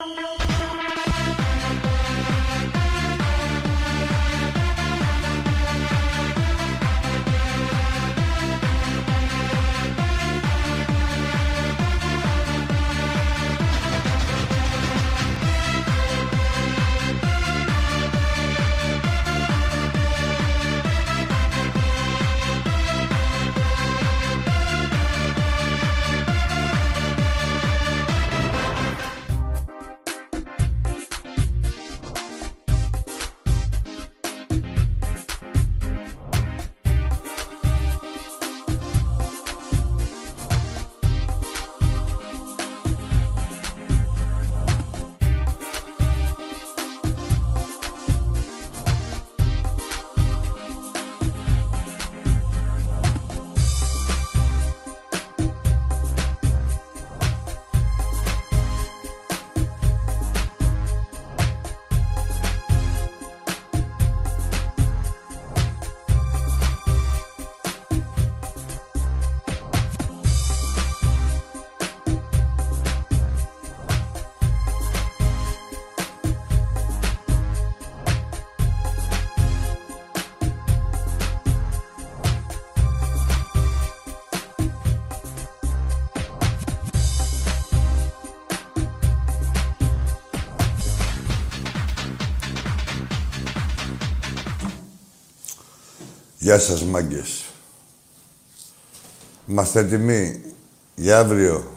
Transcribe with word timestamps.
Música 0.00 0.63
Γεια 96.44 96.58
σας, 96.58 96.82
μάγκες. 96.82 97.44
Είμαστε 99.46 99.80
έτοιμοι 99.80 100.42
για 100.94 101.18
αύριο; 101.18 101.72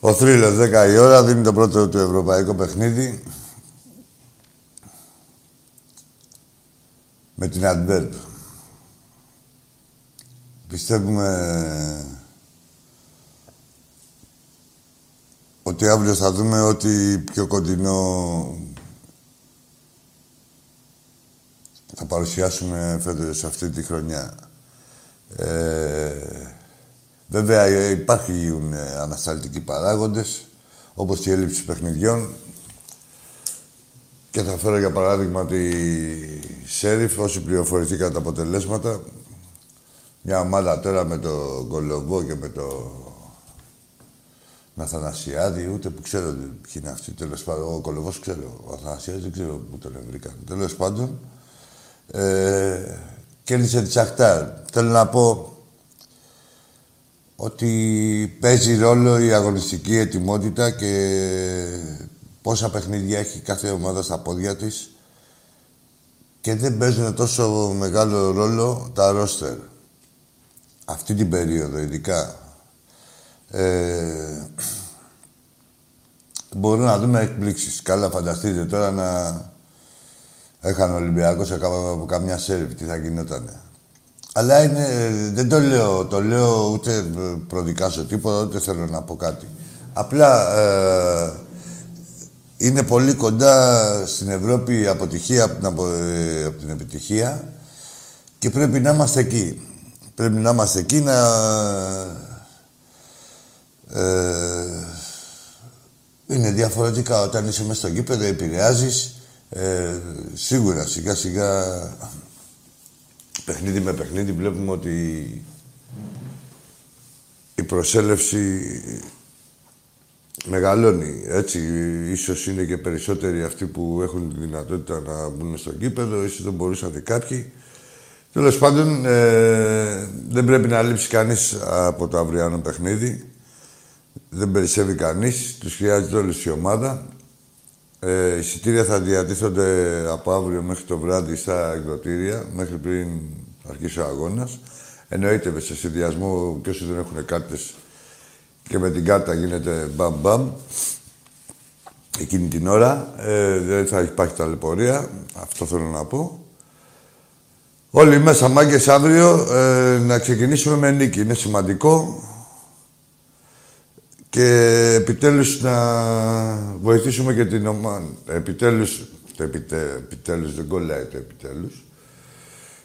Ο 0.00 0.14
Θρύλος, 0.14 0.56
10 0.56 0.86
η 0.88 0.96
ώρα, 0.96 1.24
δίνει 1.24 1.42
το 1.42 1.52
πρώτο 1.52 1.88
του 1.88 1.98
ευρωπαϊκό 1.98 2.54
παιχνίδι. 2.54 3.22
Με 7.34 7.48
την 7.48 7.66
Αντβέρπ. 7.66 8.12
Πιστεύουμε 10.68 12.20
ότι 15.62 15.88
αύριο 15.88 16.14
θα 16.14 16.32
δούμε 16.32 16.60
ότι 16.60 17.24
πιο 17.32 17.46
κοντινό 17.46 18.65
θα 21.98 22.04
παρουσιάσουμε 22.04 22.98
φέτος 23.02 23.44
αυτή 23.44 23.70
τη 23.70 23.82
χρονιά. 23.82 24.34
Ε, 25.36 26.12
βέβαια 27.26 27.90
υπάρχουν 27.90 28.72
ε, 28.72 28.96
ανασταλτικοί 28.96 29.60
παράγοντες, 29.60 30.46
όπως 30.94 31.26
η 31.26 31.30
έλλειψη 31.30 31.64
παιχνιδιών. 31.64 32.28
Και 34.30 34.42
θα 34.42 34.58
φέρω 34.58 34.78
για 34.78 34.92
παράδειγμα 34.92 35.46
τη 35.46 35.70
Σέριφ, 36.66 37.18
όσοι 37.18 37.40
πληροφορηθήκαν 37.40 38.12
τα 38.12 38.18
αποτελέσματα. 38.18 39.00
Μια 40.22 40.40
ομάδα 40.40 40.80
τώρα 40.80 41.04
με 41.04 41.18
το 41.18 41.66
Κολοβό 41.68 42.22
και 42.22 42.34
με 42.34 42.48
το 42.48 42.92
Αθανασιάδη, 44.76 45.70
ούτε 45.74 45.90
που 45.90 46.02
ξέρω 46.02 46.32
ποιοι 46.32 46.72
είναι 46.74 46.90
αυτοί. 46.90 47.12
Τέλος 47.12 47.42
πάντων, 47.42 47.74
ο 47.74 47.80
Κολοβός 47.80 48.18
ξέρω, 48.18 48.60
ο 48.66 48.72
Αθανασιάδης 48.72 49.22
δεν 49.22 49.32
ξέρω 49.32 49.60
πού 49.70 49.78
τον 49.78 49.92
βρήκαν. 50.08 50.34
Τέλος 50.46 50.74
πάντων, 50.76 51.18
ε, 52.10 52.98
κέρδισε 53.42 53.82
τη 53.82 53.90
Σαχτάρ. 53.90 54.46
Θέλω 54.72 54.90
να 54.90 55.06
πω 55.06 55.56
ότι 57.36 58.36
παίζει 58.40 58.76
ρόλο 58.76 59.18
η 59.18 59.32
αγωνιστική 59.32 59.96
ετοιμότητα 59.96 60.70
και 60.70 61.20
πόσα 62.42 62.70
παιχνίδια 62.70 63.18
έχει 63.18 63.38
κάθε 63.38 63.70
ομάδα 63.70 64.02
στα 64.02 64.18
πόδια 64.18 64.56
της 64.56 64.90
και 66.40 66.54
δεν 66.54 66.78
παίζουν 66.78 67.14
τόσο 67.14 67.74
μεγάλο 67.78 68.30
ρόλο 68.30 68.90
τα 68.94 69.10
ρόστερ. 69.10 69.56
Αυτή 70.84 71.14
την 71.14 71.30
περίοδο 71.30 71.78
ειδικά. 71.78 72.36
Ε, 73.50 74.46
μπορούμε 76.56 76.84
να 76.84 76.98
δούμε 76.98 77.20
εκπλήξεις. 77.20 77.82
Καλά 77.82 78.10
φανταστείτε 78.10 78.64
τώρα 78.64 78.90
να 78.90 79.34
Έχανε 80.60 80.92
ο 80.92 80.96
Ολυμπιακός 80.96 81.52
από 81.52 82.04
καμιά 82.08 82.38
σέρβι, 82.38 82.74
τι 82.74 82.84
θα 82.84 82.96
γινότανε. 82.96 83.60
Αλλά 84.32 84.62
είναι, 84.62 84.86
δεν 85.32 85.48
το 85.48 85.60
λέω, 85.60 86.04
το 86.04 86.22
λέω 86.22 86.70
ούτε 86.72 87.04
προδικάσω 87.48 88.04
τίποτα, 88.04 88.44
ούτε 88.44 88.60
θέλω 88.60 88.86
να 88.86 89.02
πω 89.02 89.16
κάτι. 89.16 89.46
Απλά 89.92 90.58
ε, 90.58 91.32
είναι 92.56 92.82
πολύ 92.82 93.14
κοντά 93.14 94.02
στην 94.06 94.28
Ευρώπη 94.28 94.80
η 94.80 94.86
αποτυχία 94.86 95.44
από 95.44 95.54
την, 95.54 95.66
απο, 95.66 95.88
ε, 95.88 96.44
από 96.44 96.58
την 96.58 96.68
επιτυχία 96.68 97.52
και 98.38 98.50
πρέπει 98.50 98.80
να 98.80 98.90
είμαστε 98.90 99.20
εκεί. 99.20 99.60
Πρέπει 100.14 100.38
να 100.38 100.50
είμαστε 100.50 100.78
εκεί 100.78 101.00
να... 101.00 101.14
Ε, 103.92 104.86
είναι 106.26 106.50
διαφορετικά 106.50 107.20
όταν 107.20 107.48
είσαι 107.48 107.62
μέσα 107.62 107.78
στο 107.78 107.88
γήπεδο, 107.88 108.24
επηρεάζεις 108.24 109.15
ε, 109.48 109.98
σίγουρα 110.34 110.86
σιγά 110.86 111.14
σιγά 111.14 111.62
παιχνίδι 113.44 113.80
με 113.80 113.92
παιχνίδι 113.92 114.32
βλέπουμε 114.32 114.70
ότι 114.70 115.00
η 117.54 117.62
προσέλευση 117.62 118.60
μεγαλώνει. 120.44 121.22
Έτσι, 121.26 121.58
ίσως 122.12 122.46
είναι 122.46 122.64
και 122.64 122.78
περισσότεροι 122.78 123.42
αυτοί 123.42 123.66
που 123.66 124.00
έχουν 124.02 124.34
τη 124.34 124.40
δυνατότητα 124.40 125.00
να 125.00 125.28
μπουν 125.28 125.58
στο 125.58 125.72
κήπεδο, 125.72 126.24
ίσως 126.24 126.42
δεν 126.42 126.52
μπορούσαν 126.52 127.02
κάποιοι. 127.02 127.52
Τέλος 128.32 128.58
πάντων, 128.58 129.06
ε, 129.06 130.08
δεν 130.28 130.44
πρέπει 130.44 130.68
να 130.68 130.82
λείψει 130.82 131.08
κανείς 131.08 131.56
από 131.62 132.08
το 132.08 132.18
αυριανό 132.18 132.58
παιχνίδι. 132.58 133.24
Δεν 134.30 134.50
περισσεύει 134.50 134.94
κανείς, 134.94 135.56
τους 135.58 135.76
χρειάζεται 135.76 136.16
όλη 136.16 136.34
η 136.44 136.50
ομάδα. 136.50 137.06
Ε, 138.06 138.38
εισιτήρια 138.38 138.84
θα 138.84 139.00
διατίθονται 139.00 140.02
από 140.10 140.32
αύριο 140.32 140.62
μέχρι 140.62 140.84
το 140.84 140.98
βράδυ 140.98 141.36
στα 141.36 141.72
εκδοτήρια, 141.72 142.44
μέχρι 142.54 142.76
πριν 142.76 143.08
αρχίσει 143.68 144.00
ο 144.00 144.04
αγώνας. 144.04 144.58
Εννοείται 145.08 145.60
σε 145.60 145.74
συνδυασμό 145.74 146.58
και 146.62 146.70
όσοι 146.70 146.84
δεν 146.84 146.98
έχουν 146.98 147.24
κάρτες 147.24 147.74
και 148.68 148.78
με 148.78 148.90
την 148.90 149.04
κάρτα 149.04 149.34
γίνεται 149.34 149.90
μπαμ 149.94 150.14
μπαμ 150.20 150.50
εκείνη 152.18 152.48
την 152.48 152.66
ώρα. 152.66 153.14
Ε, 153.16 153.58
δεν 153.58 153.86
θα 153.86 154.00
υπάρχει 154.00 154.34
ταλαιπωρία. 154.34 155.08
Αυτό 155.40 155.66
θέλω 155.66 155.88
να 155.88 156.04
πω. 156.04 156.40
Όλοι 157.90 158.18
μέσα 158.18 158.48
μάγκες 158.48 158.88
αύριο 158.88 159.46
ε, 159.52 159.98
να 159.98 160.18
ξεκινήσουμε 160.18 160.76
με 160.76 160.90
νίκη. 160.90 161.20
Είναι 161.20 161.34
σημαντικό 161.34 162.22
και 164.36 164.94
επιτέλους 164.94 165.60
να 165.60 165.74
βοηθήσουμε 166.80 167.34
και 167.34 167.44
την 167.44 167.66
ομάδα. 167.66 168.06
Επιτέλους, 168.26 169.04
το 169.36 169.42
επιτε, 169.42 169.94
επιτέλους 169.96 170.54
δεν 170.54 170.66
κολλάει 170.66 171.04
το 171.04 171.16
επιτέλους. 171.16 171.84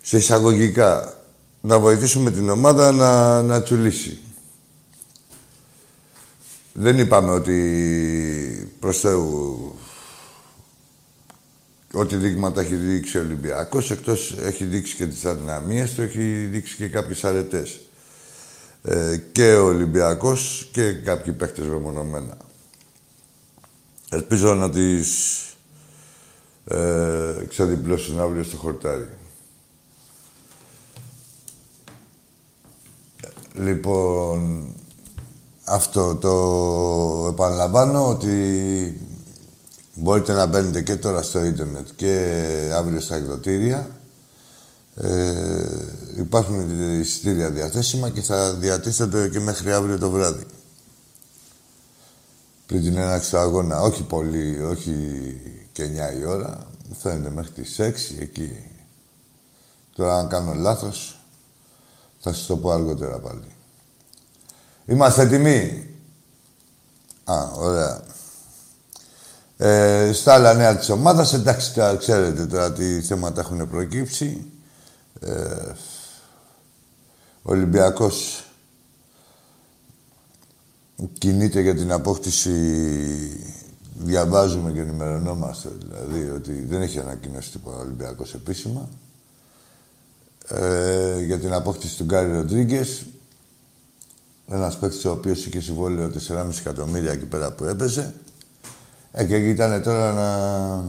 Σε 0.01 0.17
εισαγωγικά, 0.17 1.13
να 1.61 1.79
βοηθήσουμε 1.79 2.31
την 2.31 2.49
ομάδα 2.49 2.91
να, 2.91 3.41
να 3.41 3.61
τσουλήσει. 3.61 4.19
Δεν 6.73 6.99
είπαμε 6.99 7.31
ότι 7.31 8.73
προς 8.79 8.99
Θεού 8.99 9.75
ό,τι 11.93 12.15
δείγματα 12.15 12.61
έχει 12.61 12.75
δείξει 12.75 13.17
ο 13.17 13.21
Ολυμπιακός, 13.21 13.91
εκτός 13.91 14.35
έχει 14.41 14.63
δείξει 14.63 14.95
και 14.95 15.05
τις 15.05 15.25
αδυναμίες 15.25 15.93
του, 15.93 16.01
έχει 16.01 16.47
δείξει 16.51 16.75
και 16.75 16.87
κάποιες 16.87 17.23
αρετές. 17.23 17.79
Ε, 18.83 19.17
και 19.31 19.53
ο 19.53 19.65
Ολυμπιακός 19.65 20.69
και 20.71 20.93
κάποιοι 20.93 21.33
παίχτες 21.33 21.65
μεμονωμένα. 21.65 22.37
Ελπίζω 24.09 24.53
να 24.53 24.69
τις 24.69 25.39
ε, 26.65 27.45
ξεδιπλώσουν 27.47 28.19
αύριο 28.19 28.43
στο 28.43 28.57
χορτάρι. 28.57 29.09
Λοιπόν, 33.53 34.67
αυτό 35.63 36.15
το 36.15 37.27
επαναλαμβάνω 37.31 38.07
ότι 38.07 39.01
μπορείτε 39.93 40.33
να 40.33 40.45
μπαίνετε 40.45 40.81
και 40.81 40.95
τώρα 40.95 41.21
στο 41.21 41.43
ίντερνετ 41.43 41.87
και 41.95 42.43
αύριο 42.75 42.99
στα 42.99 43.15
εκδοτήρια. 43.15 44.00
Ε, 44.95 45.63
υπάρχουν 46.17 46.99
εισιτήρια 46.99 47.49
διαθέσιμα 47.49 48.09
και 48.09 48.21
θα 48.21 48.53
διατίθεται 48.53 49.29
και 49.29 49.39
μέχρι 49.39 49.71
αύριο 49.71 49.97
το 49.97 50.09
βράδυ. 50.09 50.45
Πριν 52.65 52.81
την 52.83 52.97
έναξη 52.97 53.31
του 53.31 53.37
αγώνα. 53.37 53.81
Όχι 53.81 54.03
πολύ, 54.03 54.63
όχι 54.63 54.93
και 55.71 55.83
9 55.83 56.19
η 56.19 56.25
ώρα. 56.25 56.67
Μου 56.89 56.95
φαίνεται 56.95 57.29
μέχρι 57.29 57.51
τις 57.51 57.79
6 57.79 58.15
εκεί. 58.19 58.65
Τώρα 59.95 60.17
αν 60.17 60.27
κάνω 60.27 60.53
λάθος, 60.53 61.19
θα 62.19 62.33
σας 62.33 62.45
το 62.45 62.57
πω 62.57 62.71
αργότερα 62.71 63.19
πάλι. 63.19 63.43
Είμαστε 64.85 65.21
έτοιμοι; 65.21 65.89
Α, 67.23 67.51
ωραία. 67.55 68.03
Ε, 69.57 70.11
στα 70.13 70.33
άλλα 70.33 70.53
νέα 70.53 70.77
της 70.77 70.89
ομάδας, 70.89 71.33
εντάξει, 71.33 71.73
τα 71.73 71.95
ξέρετε 71.95 72.45
τώρα 72.45 72.73
τι 72.73 73.01
θέματα 73.01 73.41
έχουν 73.41 73.69
προκύψει. 73.69 74.50
Ε, 75.21 75.73
ο 77.41 77.51
Ολυμπιακός 77.51 78.45
κινείται 81.17 81.61
για 81.61 81.75
την 81.75 81.91
απόκτηση, 81.91 82.51
διαβάζουμε 83.93 84.71
και 84.71 84.79
ενημερωνόμαστε, 84.79 85.69
δηλαδή 85.79 86.29
ότι 86.29 86.51
δεν 86.51 86.81
έχει 86.81 86.99
ανακοινώσει 86.99 87.51
τίποτα 87.51 87.77
ο 87.77 87.79
Ολυμπιακός 87.79 88.33
επίσημα. 88.33 88.89
Ε, 90.47 91.23
για 91.23 91.39
την 91.39 91.53
απόκτηση 91.53 91.97
του 91.97 92.03
Γκάρι 92.03 92.31
Ροντρίγκες. 92.31 93.05
Ένας 94.47 94.77
παίκτης 94.77 95.05
ο 95.05 95.11
οποίος 95.11 95.45
είχε 95.45 95.59
συμβόλαιο 95.59 96.11
4,5 96.27 96.59
εκατομμύρια 96.59 97.11
εκεί 97.11 97.25
πέρα 97.25 97.51
που 97.51 97.63
έπαιζε. 97.63 98.13
Ε, 99.11 99.25
και 99.25 99.35
ήταν 99.35 99.83
τώρα 99.83 100.13
να. 100.13 100.83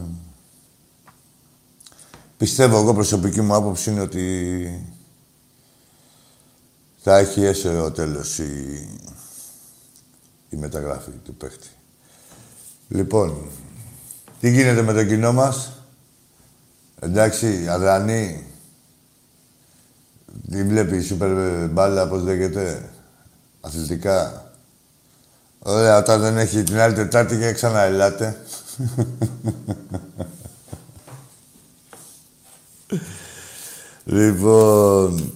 Πιστεύω 2.43 2.79
εγώ 2.79 2.93
προσωπική 2.93 3.41
μου 3.41 3.55
άποψη 3.55 3.91
είναι 3.91 4.01
ότι 4.01 4.95
θα 6.97 7.17
έχει 7.17 7.43
έσαι 7.43 7.67
ο 7.67 7.91
τέλος 7.91 8.39
η, 8.39 8.87
η 10.49 10.55
μεταγραφή 10.55 11.11
του 11.23 11.35
παίκτη. 11.35 11.67
Λοιπόν, 12.87 13.49
τι 14.39 14.51
γίνεται 14.51 14.81
με 14.81 14.93
το 14.93 15.05
κοινό 15.05 15.33
μας; 15.33 15.71
Εντάξει, 16.99 17.67
αδρανή. 17.67 18.43
Τι 20.49 20.63
βλέπεις 20.63 21.03
η 21.03 21.07
σούπερ 21.07 21.67
μπάλα, 21.69 22.07
πώς 22.07 22.21
λέγεται, 22.21 22.89
αθλητικά. 23.61 24.51
Ωραία, 25.59 25.97
όταν 25.97 26.21
δεν 26.21 26.37
έχει 26.37 26.63
την 26.63 26.79
άλλη 26.79 26.93
Τετάρτη 26.93 27.37
και 27.37 27.51
ξανά 27.51 27.81
ελάτε. 27.81 28.37
λοιπόν... 34.03 35.33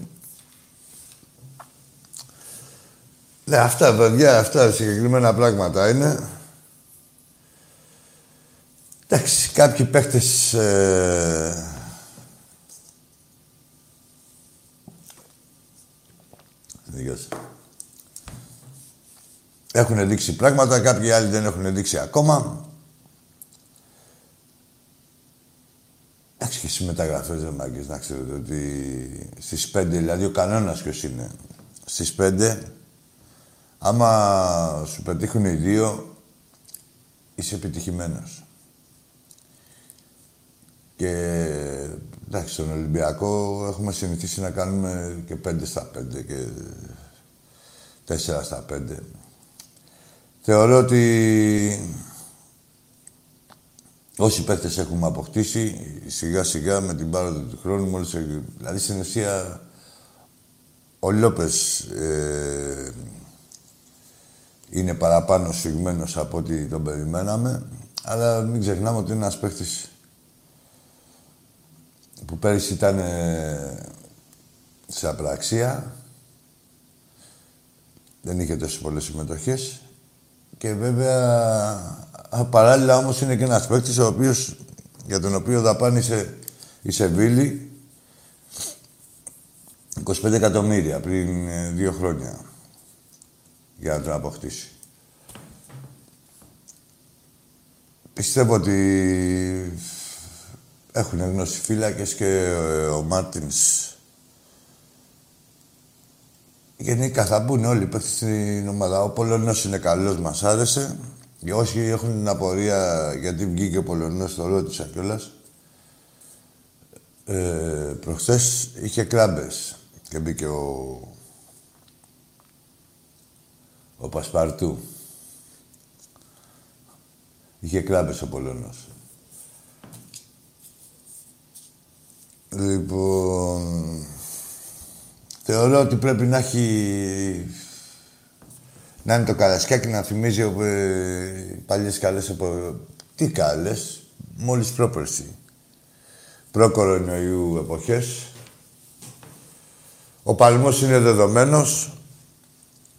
Ναι, 3.46 3.58
αυτά, 3.58 3.96
παιδιά, 3.96 4.40
αυτά 4.40 4.72
συγκεκριμένα 4.72 5.34
πράγματα 5.34 5.90
είναι. 5.90 6.28
Εντάξει, 9.08 9.50
κάποιοι 9.52 9.86
παίχτες... 9.86 10.54
Ε... 10.54 11.72
Έχουν 19.72 20.08
δείξει 20.08 20.36
πράγματα, 20.36 20.80
κάποιοι 20.80 21.12
άλλοι 21.12 21.28
δεν 21.28 21.46
έχουν 21.46 21.74
δείξει 21.74 21.98
ακόμα. 21.98 22.67
Εντάξει 26.38 26.60
και 26.60 26.68
στις 26.68 26.86
μεταγραφές, 26.86 27.42
δεν 27.42 27.54
μάγκες, 27.54 27.88
να 27.88 27.98
ξέρετε 27.98 28.34
ότι 28.34 29.30
στις 29.40 29.72
5, 29.72 29.86
δηλαδή 29.86 30.26
ο 30.26 30.32
κανόνας 30.32 30.82
ποιος 30.82 31.04
είναι. 31.04 31.30
Στις 31.86 32.16
5, 32.18 32.58
άμα 33.78 34.86
σου 34.88 35.02
πετύχουν 35.02 35.46
οι 35.46 35.56
δύο, 35.56 36.16
είσαι 37.36 37.56
επιτυχημένος. 37.56 38.44
Και 40.96 41.12
εντάξει, 42.28 42.54
στον 42.54 42.72
Ολυμπιακό 42.72 43.66
έχουμε 43.68 43.92
συνηθίσει 43.92 44.42
να 44.42 44.50
κάνουμε 44.50 45.24
και 45.26 45.36
5 45.36 45.66
στα 45.66 45.92
5 45.94 46.22
και 46.22 46.48
4 48.06 48.44
στα 48.44 48.66
5. 48.70 49.00
Θεωρώ 50.42 50.78
ότι 50.78 51.96
όσοι 54.18 54.44
παίκτες 54.44 54.78
έχουμε 54.78 55.08
αποκτήσει, 55.08 55.82
σιγά 56.08 56.44
σιγά 56.44 56.82
με 56.82 56.94
την 56.94 57.10
πάροδο 57.12 57.40
του 57.40 57.60
χρόνου, 57.62 57.86
μόλις... 57.86 58.16
Δηλαδή, 58.58 58.80
στην 58.80 59.00
ουσία, 59.00 59.62
ο 61.00 61.12
Λόπες 61.12 61.80
ε, 61.80 62.94
είναι 64.70 64.94
παραπάνω 64.94 65.52
σφιγμένος 65.52 66.18
από 66.18 66.38
ό,τι 66.38 66.66
τον 66.66 66.84
περιμέναμε, 66.84 67.64
αλλά 68.04 68.42
μην 68.42 68.62
ξεχνάμε 68.62 68.98
ότι 68.98 69.12
είναι 69.12 69.22
ένας 69.22 69.40
παίκτης 69.40 69.90
που 72.26 72.38
πέρυσι 72.38 72.74
ήταν 72.74 73.00
ε, 73.00 73.78
σε 74.88 75.08
απραξία, 75.08 75.96
δεν 78.22 78.40
είχε 78.40 78.56
τόσο 78.56 78.82
πολλές 78.82 79.04
συμμετοχές 79.04 79.82
και 80.58 80.74
βέβαια, 80.74 82.07
παράλληλα 82.50 82.98
όμως 82.98 83.22
είναι 83.22 83.36
και 83.36 83.44
ένας 83.44 83.68
παίκτης 83.68 83.98
ο 83.98 84.08
οποίος, 84.08 84.56
για 85.06 85.20
τον 85.20 85.36
οποίο 85.36 85.62
δαπάνησε 85.62 86.38
η 86.82 86.92
Σεβίλη 86.92 87.72
25 90.04 90.32
εκατομμύρια 90.32 91.00
πριν 91.00 91.48
ε, 91.48 91.72
δύο 91.72 91.92
χρόνια 91.92 92.40
για 93.78 93.98
να 93.98 94.02
τον 94.02 94.14
αποκτήσει. 94.14 94.72
Πιστεύω 98.14 98.54
ότι 98.54 99.80
έχουν 100.92 101.20
γνώση 101.20 101.60
φύλακες 101.60 102.14
και 102.14 102.56
ο 102.94 103.02
Μάρτινς 103.02 103.88
Γενικά 106.78 107.26
θα 107.26 107.40
μπουν 107.40 107.66
όλοι 107.66 107.84
οι 107.84 108.00
στην 108.00 108.68
ομάδα. 108.68 109.04
Ο 109.04 109.10
Πολωνός 109.10 109.64
είναι 109.64 109.78
καλός, 109.78 110.18
μας 110.18 110.44
άρεσε. 110.44 110.98
Και 111.48 111.54
όσοι 111.54 111.80
έχουν 111.80 112.10
την 112.10 112.28
απορία 112.28 113.14
γιατί 113.20 113.46
βγήκε 113.46 113.78
ο 113.78 113.84
Πολωνός, 113.84 114.36
το 114.36 114.48
ρώτησα 114.48 114.90
κιόλας. 114.94 115.32
Ε, 117.26 117.96
προχθές 118.00 118.70
είχε 118.82 119.04
κράμπες 119.04 119.76
και 120.10 120.20
μπήκε 120.20 120.46
ο, 120.46 121.00
ο 123.98 124.10
Πασπαρτού. 124.10 124.78
Είχε 127.60 127.82
κράμπες 127.82 128.22
ο 128.22 128.28
Πολωνός. 128.28 128.88
Λοιπόν, 132.50 134.06
Θεωρώ 135.44 135.80
ότι 135.80 135.96
πρέπει 135.96 136.24
να 136.26 136.38
έχει... 136.38 137.67
Να 139.08 139.16
είναι 139.16 139.26
το 139.26 139.36
Καρασκάκι 139.36 139.88
να 139.88 140.02
θυμίζει 140.02 140.42
ε, 140.42 140.48
παλιές 141.66 142.00
καλές 142.00 142.30
από... 142.30 142.76
Τι 143.16 143.30
καλές, 143.30 144.04
μόλις 144.36 144.72
πρόπερση. 144.72 145.36
Προ-κορονοϊού 146.52 147.58
εποχές. 147.58 148.32
Ο 150.24 150.36
παλμός 150.36 150.82
είναι 150.82 151.00
δεδομένος. 151.00 151.98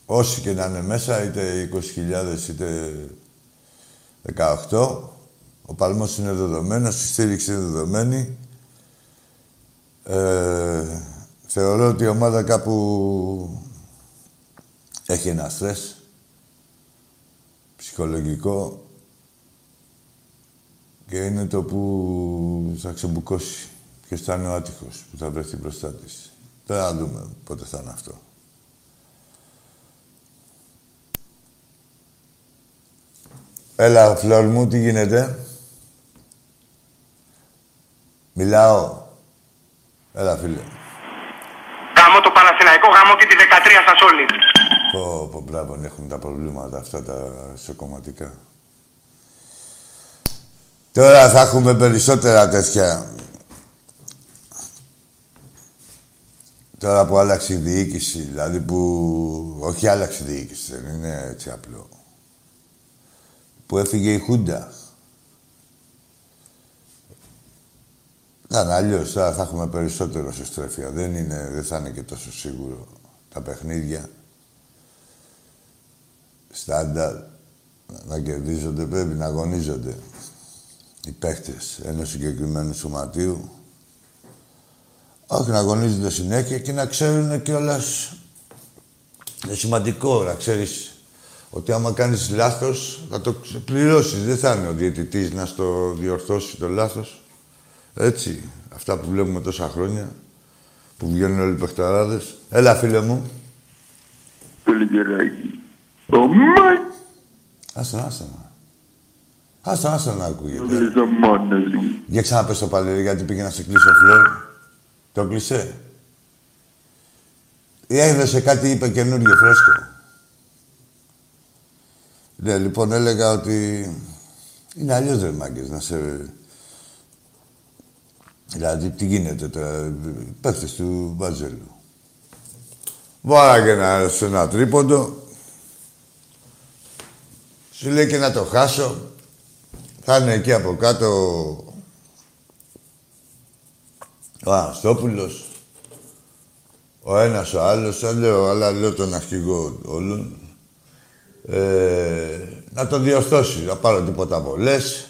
Όσοι 0.07 0.41
και 0.41 0.53
να 0.53 0.67
είναι 0.67 0.83
μέσα, 0.83 1.25
είτε 1.25 1.69
20.000 1.73 2.49
είτε 2.49 2.95
18. 4.71 4.99
Ο 5.67 5.75
παλμός 5.75 6.19
είναι 6.19 6.33
δεδομένος, 6.33 7.03
η 7.03 7.07
στήριξη 7.07 7.53
είναι 7.53 7.61
δεδομένη. 7.61 8.39
Ε, 10.05 11.03
Θεωρώ 11.47 11.89
ότι 11.89 12.05
η 12.05 12.09
ομάδα 12.09 12.43
κάπου 12.43 13.63
έχει 15.07 15.29
ένα 15.29 15.49
στρες 15.49 15.98
ψυχολογικό 17.99 18.85
και 21.09 21.17
είναι 21.17 21.47
το 21.47 21.63
που 21.63 22.77
θα 22.83 22.93
ξεμπουκώσει. 22.93 23.69
Ποιο 24.09 24.17
θα 24.17 24.35
είναι 24.35 24.49
ο 24.49 24.55
άτυχος 24.55 25.05
που 25.11 25.17
θα 25.19 25.31
βρεθεί 25.31 25.57
μπροστά 25.57 25.95
της. 25.95 26.33
Τώρα 26.67 26.83
να 26.83 26.93
δούμε 26.93 27.27
πότε 27.45 27.65
θα 27.65 27.79
είναι 27.83 27.91
αυτό. 27.91 28.13
Έλα, 33.77 34.17
φλόρ 34.17 34.47
μου, 34.47 34.67
τι 34.69 34.79
γίνεται; 34.79 35.39
Μιλάω. 38.33 39.03
Έλα, 40.13 40.37
φίλε. 40.37 40.63
Γάμω 41.97 42.21
το 42.21 42.31
Παναθηναϊκό, 42.31 42.89
γάμω 42.89 43.17
και 43.17 43.27
τη 43.27 43.35
13 43.37 43.83
σας 43.87 44.01
όλοι. 44.01 44.25
Πω, 44.93 45.29
πω, 45.33 45.41
μπράβο, 45.41 45.79
έχουν 45.83 46.09
τα 46.09 46.19
προβλήματα 46.19 46.79
αυτά 46.79 47.03
τα 47.03 47.33
σε 47.55 47.73
κομματικά. 47.73 48.33
Τώρα 50.93 51.31
θα 51.31 51.41
έχουμε 51.41 51.75
περισσότερα 51.75 52.49
τέτοια. 52.49 53.13
Τώρα 56.79 57.07
που 57.07 57.19
άλλαξε 57.19 57.53
η 57.53 57.57
διοίκηση, 57.57 58.21
δηλαδή 58.21 58.61
που... 58.61 59.57
Όχι 59.61 59.87
άλλαξε 59.87 60.23
η 60.23 60.27
διοίκηση, 60.27 60.77
δεν 60.77 60.95
είναι 60.95 61.27
έτσι 61.31 61.51
απλό. 61.51 61.89
Που 63.67 63.79
έφυγε 63.79 64.13
η 64.13 64.19
Χούντα. 64.19 64.73
Να, 68.49 68.75
αλλιώς 68.75 69.13
τώρα 69.13 69.33
θα 69.33 69.43
έχουμε 69.43 69.67
περισσότερο 69.67 70.33
σε 70.33 70.45
στρέφεια. 70.45 70.91
Δεν, 70.91 71.15
είναι, 71.15 71.51
δεν 71.53 71.65
θα 71.65 71.79
είναι 71.79 71.91
και 71.91 72.03
τόσο 72.03 72.33
σίγουρο 72.33 72.87
τα 73.33 73.41
παιχνίδια. 73.41 74.11
Στάνταρ. 76.51 77.15
Να 78.09 78.21
κερδίζονται, 78.21 78.85
πρέπει 78.85 79.15
να 79.15 79.27
αγωνίζονται 79.27 79.95
οι 81.07 81.11
παίχτες 81.11 81.81
ενός 81.85 82.09
συγκεκριμένου 82.09 82.73
σωματείου. 82.75 83.51
Όχι 85.27 85.51
να 85.51 85.59
αγωνίζονται 85.59 86.11
συνέχεια 86.11 86.59
και 86.59 86.73
να 86.73 86.87
ξέρουν 86.87 87.43
κιόλας. 87.43 88.13
Είναι 89.45 89.55
σημαντικό 89.55 90.23
να 90.23 90.35
ξέρεις 90.35 90.93
ότι 91.51 91.73
άμα 91.73 91.93
κάνεις 91.93 92.31
λάθος 92.31 93.03
θα 93.11 93.21
το 93.21 93.35
πληρώσεις. 93.65 94.25
Δεν 94.25 94.37
θα 94.37 94.55
είναι 94.55 94.69
ο 94.69 94.73
διαιτητής 94.73 95.33
να 95.33 95.47
στο 95.47 95.95
διορθώσει 95.99 96.57
το 96.57 96.69
λάθος. 96.69 97.23
Έτσι, 97.95 98.43
αυτά 98.69 98.99
που 98.99 99.11
βλέπουμε 99.11 99.41
τόσα 99.41 99.69
χρόνια, 99.69 100.11
που 100.97 101.11
βγαίνουν 101.11 101.41
όλοι 101.41 101.53
οι 101.53 101.59
παιχταράδες. 101.59 102.35
Έλα, 102.51 102.75
φίλε 102.75 103.01
μου. 103.01 103.31
Πολύ 104.65 104.85
γεράκι. 104.85 105.37
Ο 105.43 105.47
Μάικ. 105.47 105.68
Άστα, 107.73 108.05
άστα. 108.05 108.53
Άστα, 109.61 109.93
άστα 109.93 110.15
να 110.15 110.25
ακούγεται. 110.25 110.65
Δεν 110.65 111.09
μόνος 111.09 111.75
μου. 111.75 111.83
Για 112.07 112.23
ξαναπες 112.23 112.59
το 112.59 112.67
πάλι, 112.67 113.03
γιατί 113.03 113.25
πήγε 113.25 113.43
να 113.43 113.51
σε 113.51 113.63
κλείσει 113.63 113.89
ο 113.89 113.93
φλόρ. 113.93 114.29
Το 115.13 115.27
κλείσε. 115.27 115.75
Ή 117.87 117.99
έδωσε 117.99 118.41
κάτι, 118.41 118.71
είπε 118.71 118.89
καινούργιο, 118.89 119.37
φρέσκο. 119.37 119.73
Ναι, 122.37 122.59
λοιπόν, 122.59 122.93
έλεγα 122.93 123.31
ότι 123.31 123.87
είναι 124.75 124.95
αλλιώς 124.95 125.23
ρε 125.23 125.31
μάγκες, 125.31 125.69
να 125.69 125.81
σε... 125.81 126.31
Δηλαδή, 128.47 128.91
τι 128.91 129.07
γίνεται 129.07 129.49
τώρα, 129.49 129.87
οι 129.87 130.37
παίχτες 130.41 130.75
του 130.75 131.15
Μπάζελου. 131.17 131.71
Βάλα 133.21 133.65
και 133.65 133.71
ένα, 133.71 134.09
σε 134.09 134.27
ένα 134.27 134.49
τρίποντο. 134.49 135.18
Σου 137.81 137.91
λέει 137.91 138.07
και 138.07 138.17
να 138.17 138.33
το 138.33 138.45
χάσω. 138.45 138.97
Θα 140.05 140.17
είναι 140.17 140.33
εκεί 140.33 140.53
από 140.53 140.77
κάτω 140.77 141.07
ο 144.45 144.53
Αναστόπουλος, 144.53 145.45
ο 147.03 147.19
ένας 147.19 147.55
ο 147.55 147.63
άλλος, 147.63 147.99
θα 147.99 148.13
λέω, 148.13 148.47
αλλά 148.47 148.71
λέω 148.71 148.95
τον 148.95 149.15
αρχηγό 149.15 149.79
όλων, 149.85 150.37
ε, 151.49 151.59
να 152.73 152.87
το 152.87 152.99
διορθώσει, 152.99 153.61
να 153.61 153.77
πάρω 153.77 154.03
τίποτα 154.03 154.41
βολές, 154.41 155.09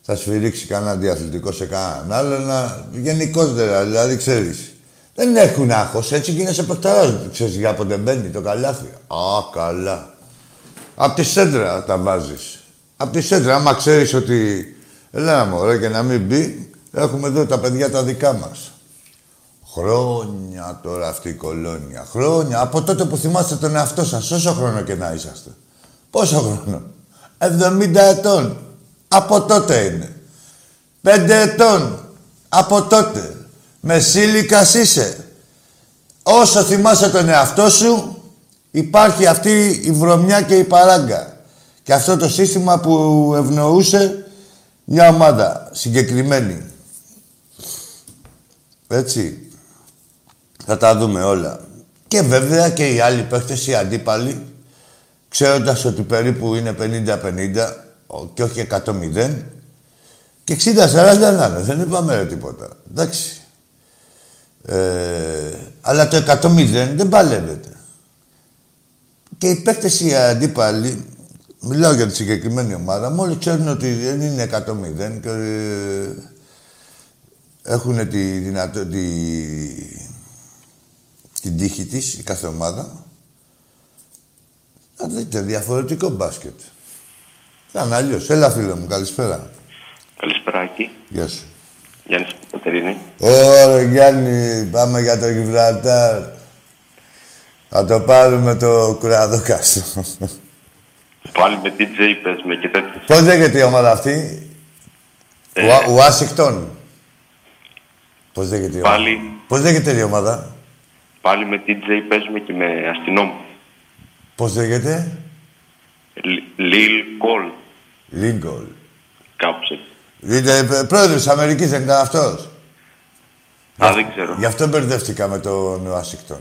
θα 0.00 0.16
σφυρίξει 0.16 0.66
κανένα 0.66 0.96
διαθλητικό 0.96 1.52
σε 1.52 1.66
κανέναν 1.66 2.12
άλλο, 2.12 2.38
να... 2.38 2.86
γενικότερα, 2.92 3.84
δηλαδή, 3.84 4.16
ξέρεις. 4.16 4.72
Δεν 5.14 5.36
έχουν 5.36 5.70
άγχος, 5.70 6.12
έτσι 6.12 6.32
και 6.32 6.40
είναι 6.40 6.52
σε 6.52 6.62
παιχταράς. 6.62 7.14
Ξέρεις 7.32 7.56
για 7.56 7.74
πότε 7.74 7.96
μπαίνει 7.96 8.28
το 8.28 8.40
καλάθι. 8.40 8.86
Α, 9.06 9.50
καλά. 9.52 10.13
Απ' 10.94 11.14
τη 11.14 11.22
σέντρα 11.22 11.84
τα 11.84 11.96
βάζεις. 11.96 12.58
Απ' 12.96 13.12
τη 13.12 13.20
σέντρα, 13.20 13.54
άμα 13.54 13.74
ξέρεις 13.74 14.14
ότι... 14.14 14.68
Έλα 15.10 15.44
μωρέ 15.44 15.78
και 15.78 15.88
να 15.88 16.02
μην 16.02 16.20
μπει, 16.20 16.70
έχουμε 16.92 17.28
εδώ 17.28 17.46
τα 17.46 17.58
παιδιά 17.58 17.90
τα 17.90 18.02
δικά 18.02 18.32
μας. 18.32 18.70
Χρόνια 19.72 20.80
τώρα 20.82 21.08
αυτή 21.08 21.28
η 21.28 21.32
κολόνια. 21.32 22.06
Χρόνια. 22.10 22.60
Από 22.60 22.82
τότε 22.82 23.04
που 23.04 23.16
θυμάστε 23.16 23.54
τον 23.54 23.76
εαυτό 23.76 24.04
σας, 24.04 24.30
όσο 24.30 24.52
χρόνο 24.52 24.80
και 24.80 24.94
να 24.94 25.12
είσαστε. 25.12 25.50
Πόσο 26.10 26.38
χρόνο. 26.38 26.82
70 27.38 28.00
ετών. 28.00 28.56
Από 29.08 29.42
τότε 29.42 29.80
είναι. 29.80 30.16
5 31.02 31.34
ετών. 31.34 31.98
Από 32.48 32.82
τότε. 32.82 33.36
Μεσήλικας 33.80 34.74
είσαι. 34.74 35.24
Όσο 36.22 36.62
θυμάσαι 36.62 37.10
τον 37.10 37.28
εαυτό 37.28 37.70
σου, 37.70 38.13
υπάρχει 38.74 39.26
αυτή 39.26 39.80
η 39.84 39.90
βρωμιά 39.90 40.42
και 40.42 40.54
η 40.54 40.64
παράγκα. 40.64 41.36
Και 41.82 41.92
αυτό 41.92 42.16
το 42.16 42.28
σύστημα 42.28 42.80
που 42.80 43.34
ευνοούσε 43.36 44.26
μια 44.84 45.08
ομάδα 45.08 45.68
συγκεκριμένη. 45.72 46.62
Έτσι. 48.88 49.48
Θα 50.66 50.76
τα 50.76 50.96
δούμε 50.96 51.22
όλα. 51.22 51.60
Και 52.08 52.22
βέβαια 52.22 52.70
και 52.70 52.88
οι 52.94 53.00
άλλοι 53.00 53.22
παίχτες, 53.22 53.66
οι 53.66 53.74
αντίπαλοι, 53.74 54.46
ξέροντας 55.28 55.84
ότι 55.84 56.02
περίπου 56.02 56.54
είναι 56.54 56.74
50-50 56.80 57.72
και 58.34 58.42
όχι 58.42 58.66
100-0 58.70 59.34
και 60.44 60.56
60-40 60.64 61.18
να 61.18 61.46
είναι. 61.46 61.60
Δεν 61.60 61.80
είπαμε 61.80 62.14
ρε, 62.14 62.24
τίποτα. 62.24 62.68
Εντάξει. 62.90 63.40
Ε, 64.66 64.76
αλλά 65.80 66.08
το 66.08 66.16
100-0 66.16 66.92
δεν 66.94 67.08
παλεύεται. 67.08 67.73
Και 69.38 69.48
οι 69.48 69.62
παίκτες 69.62 70.00
οι 70.00 70.14
αντίπαλοι, 70.14 71.06
μιλάω 71.60 71.92
για 71.92 72.06
τη 72.06 72.14
συγκεκριμένη 72.14 72.74
ομάδα, 72.74 73.10
μόλις 73.10 73.38
ξέρουν 73.38 73.68
ότι 73.68 73.92
δεν 73.92 74.20
είναι 74.20 74.48
100-0 74.52 75.20
και 75.22 75.28
ε, 75.28 76.08
έχουν 77.62 78.08
τη 78.08 78.22
δυνατότητα, 78.38 78.98
την 81.40 81.56
τύχη 81.56 81.84
της, 81.84 82.14
η 82.14 82.22
κάθε 82.22 82.46
ομάδα, 82.46 83.04
να 84.96 85.06
δείτε 85.06 85.40
διαφορετικό 85.40 86.08
μπάσκετ. 86.08 86.60
Θα 87.72 87.84
είναι 87.84 87.94
αλλιώς. 87.94 88.30
Έλα, 88.30 88.50
φίλε 88.50 88.74
μου, 88.74 88.86
καλησπέρα. 88.86 89.50
Καλησπέρα, 90.20 90.58
Άκη. 90.60 90.90
Γεια 91.08 91.28
σου. 91.28 91.44
Γιάννης 92.06 92.30
από 92.30 92.58
Κατερίνη. 92.58 92.96
Ωραία, 93.18 93.82
Γιάννη, 93.82 94.68
πάμε 94.70 95.00
για 95.00 95.18
το 95.18 95.28
Γιβραλτάρ. 95.28 96.22
Θα 97.76 97.84
το 97.84 98.00
πάρουμε 98.00 98.54
το 98.54 98.96
κουραδόκαστο. 99.00 99.80
Πάλι 101.32 101.58
με 101.62 101.74
DJ 101.78 101.98
παίζουμε 102.22 102.54
και 102.56 102.68
τέτοιες. 102.68 103.02
Πώς 103.06 103.20
λέγεται 103.22 103.58
η 103.58 103.62
ομάδα 103.62 103.90
αυτή, 103.90 104.46
Ε, 105.52 105.66
Ουα- 105.66 105.86
Ουάσιγκτον. 105.90 106.68
Πώς 108.32 108.50
λέγεται 108.50 108.76
η 108.76 108.80
ομάδα; 108.80 108.96
Πάλι, 108.96 109.20
Πώς 109.48 109.60
λέγεται 109.60 109.92
η 109.98 110.02
ομάδα; 110.02 110.54
πάλι 111.20 111.46
με 111.46 111.62
DJ 111.66 111.86
παίζουμε 112.08 112.38
και 112.40 112.52
με 112.52 112.88
αστυνόμο. 112.98 113.34
Πώς 114.34 114.56
λέγεται; 114.56 115.18
Λιλ 116.56 117.04
Κολ, 117.18 117.42
Λίγκολ. 118.08 118.64
κάπως 119.36 119.70
έτσι. 119.70 120.38
Είναι 120.38 120.56
ε, 120.78 120.84
πρόεδρος 120.88 121.16
της 121.16 121.28
Αμερικής, 121.28 121.70
δεν 121.70 121.82
ήταν 121.82 122.00
αυτός; 122.00 122.48
Α, 123.84 123.92
δεν 123.94 124.06
ξέρω. 124.10 124.34
Γι' 124.38 124.44
αυτό 124.46 124.66
μπερδεύτηκα 124.68 125.28
με 125.28 125.38
τον 125.38 125.86
Ουάσιγκτον. 125.86 126.40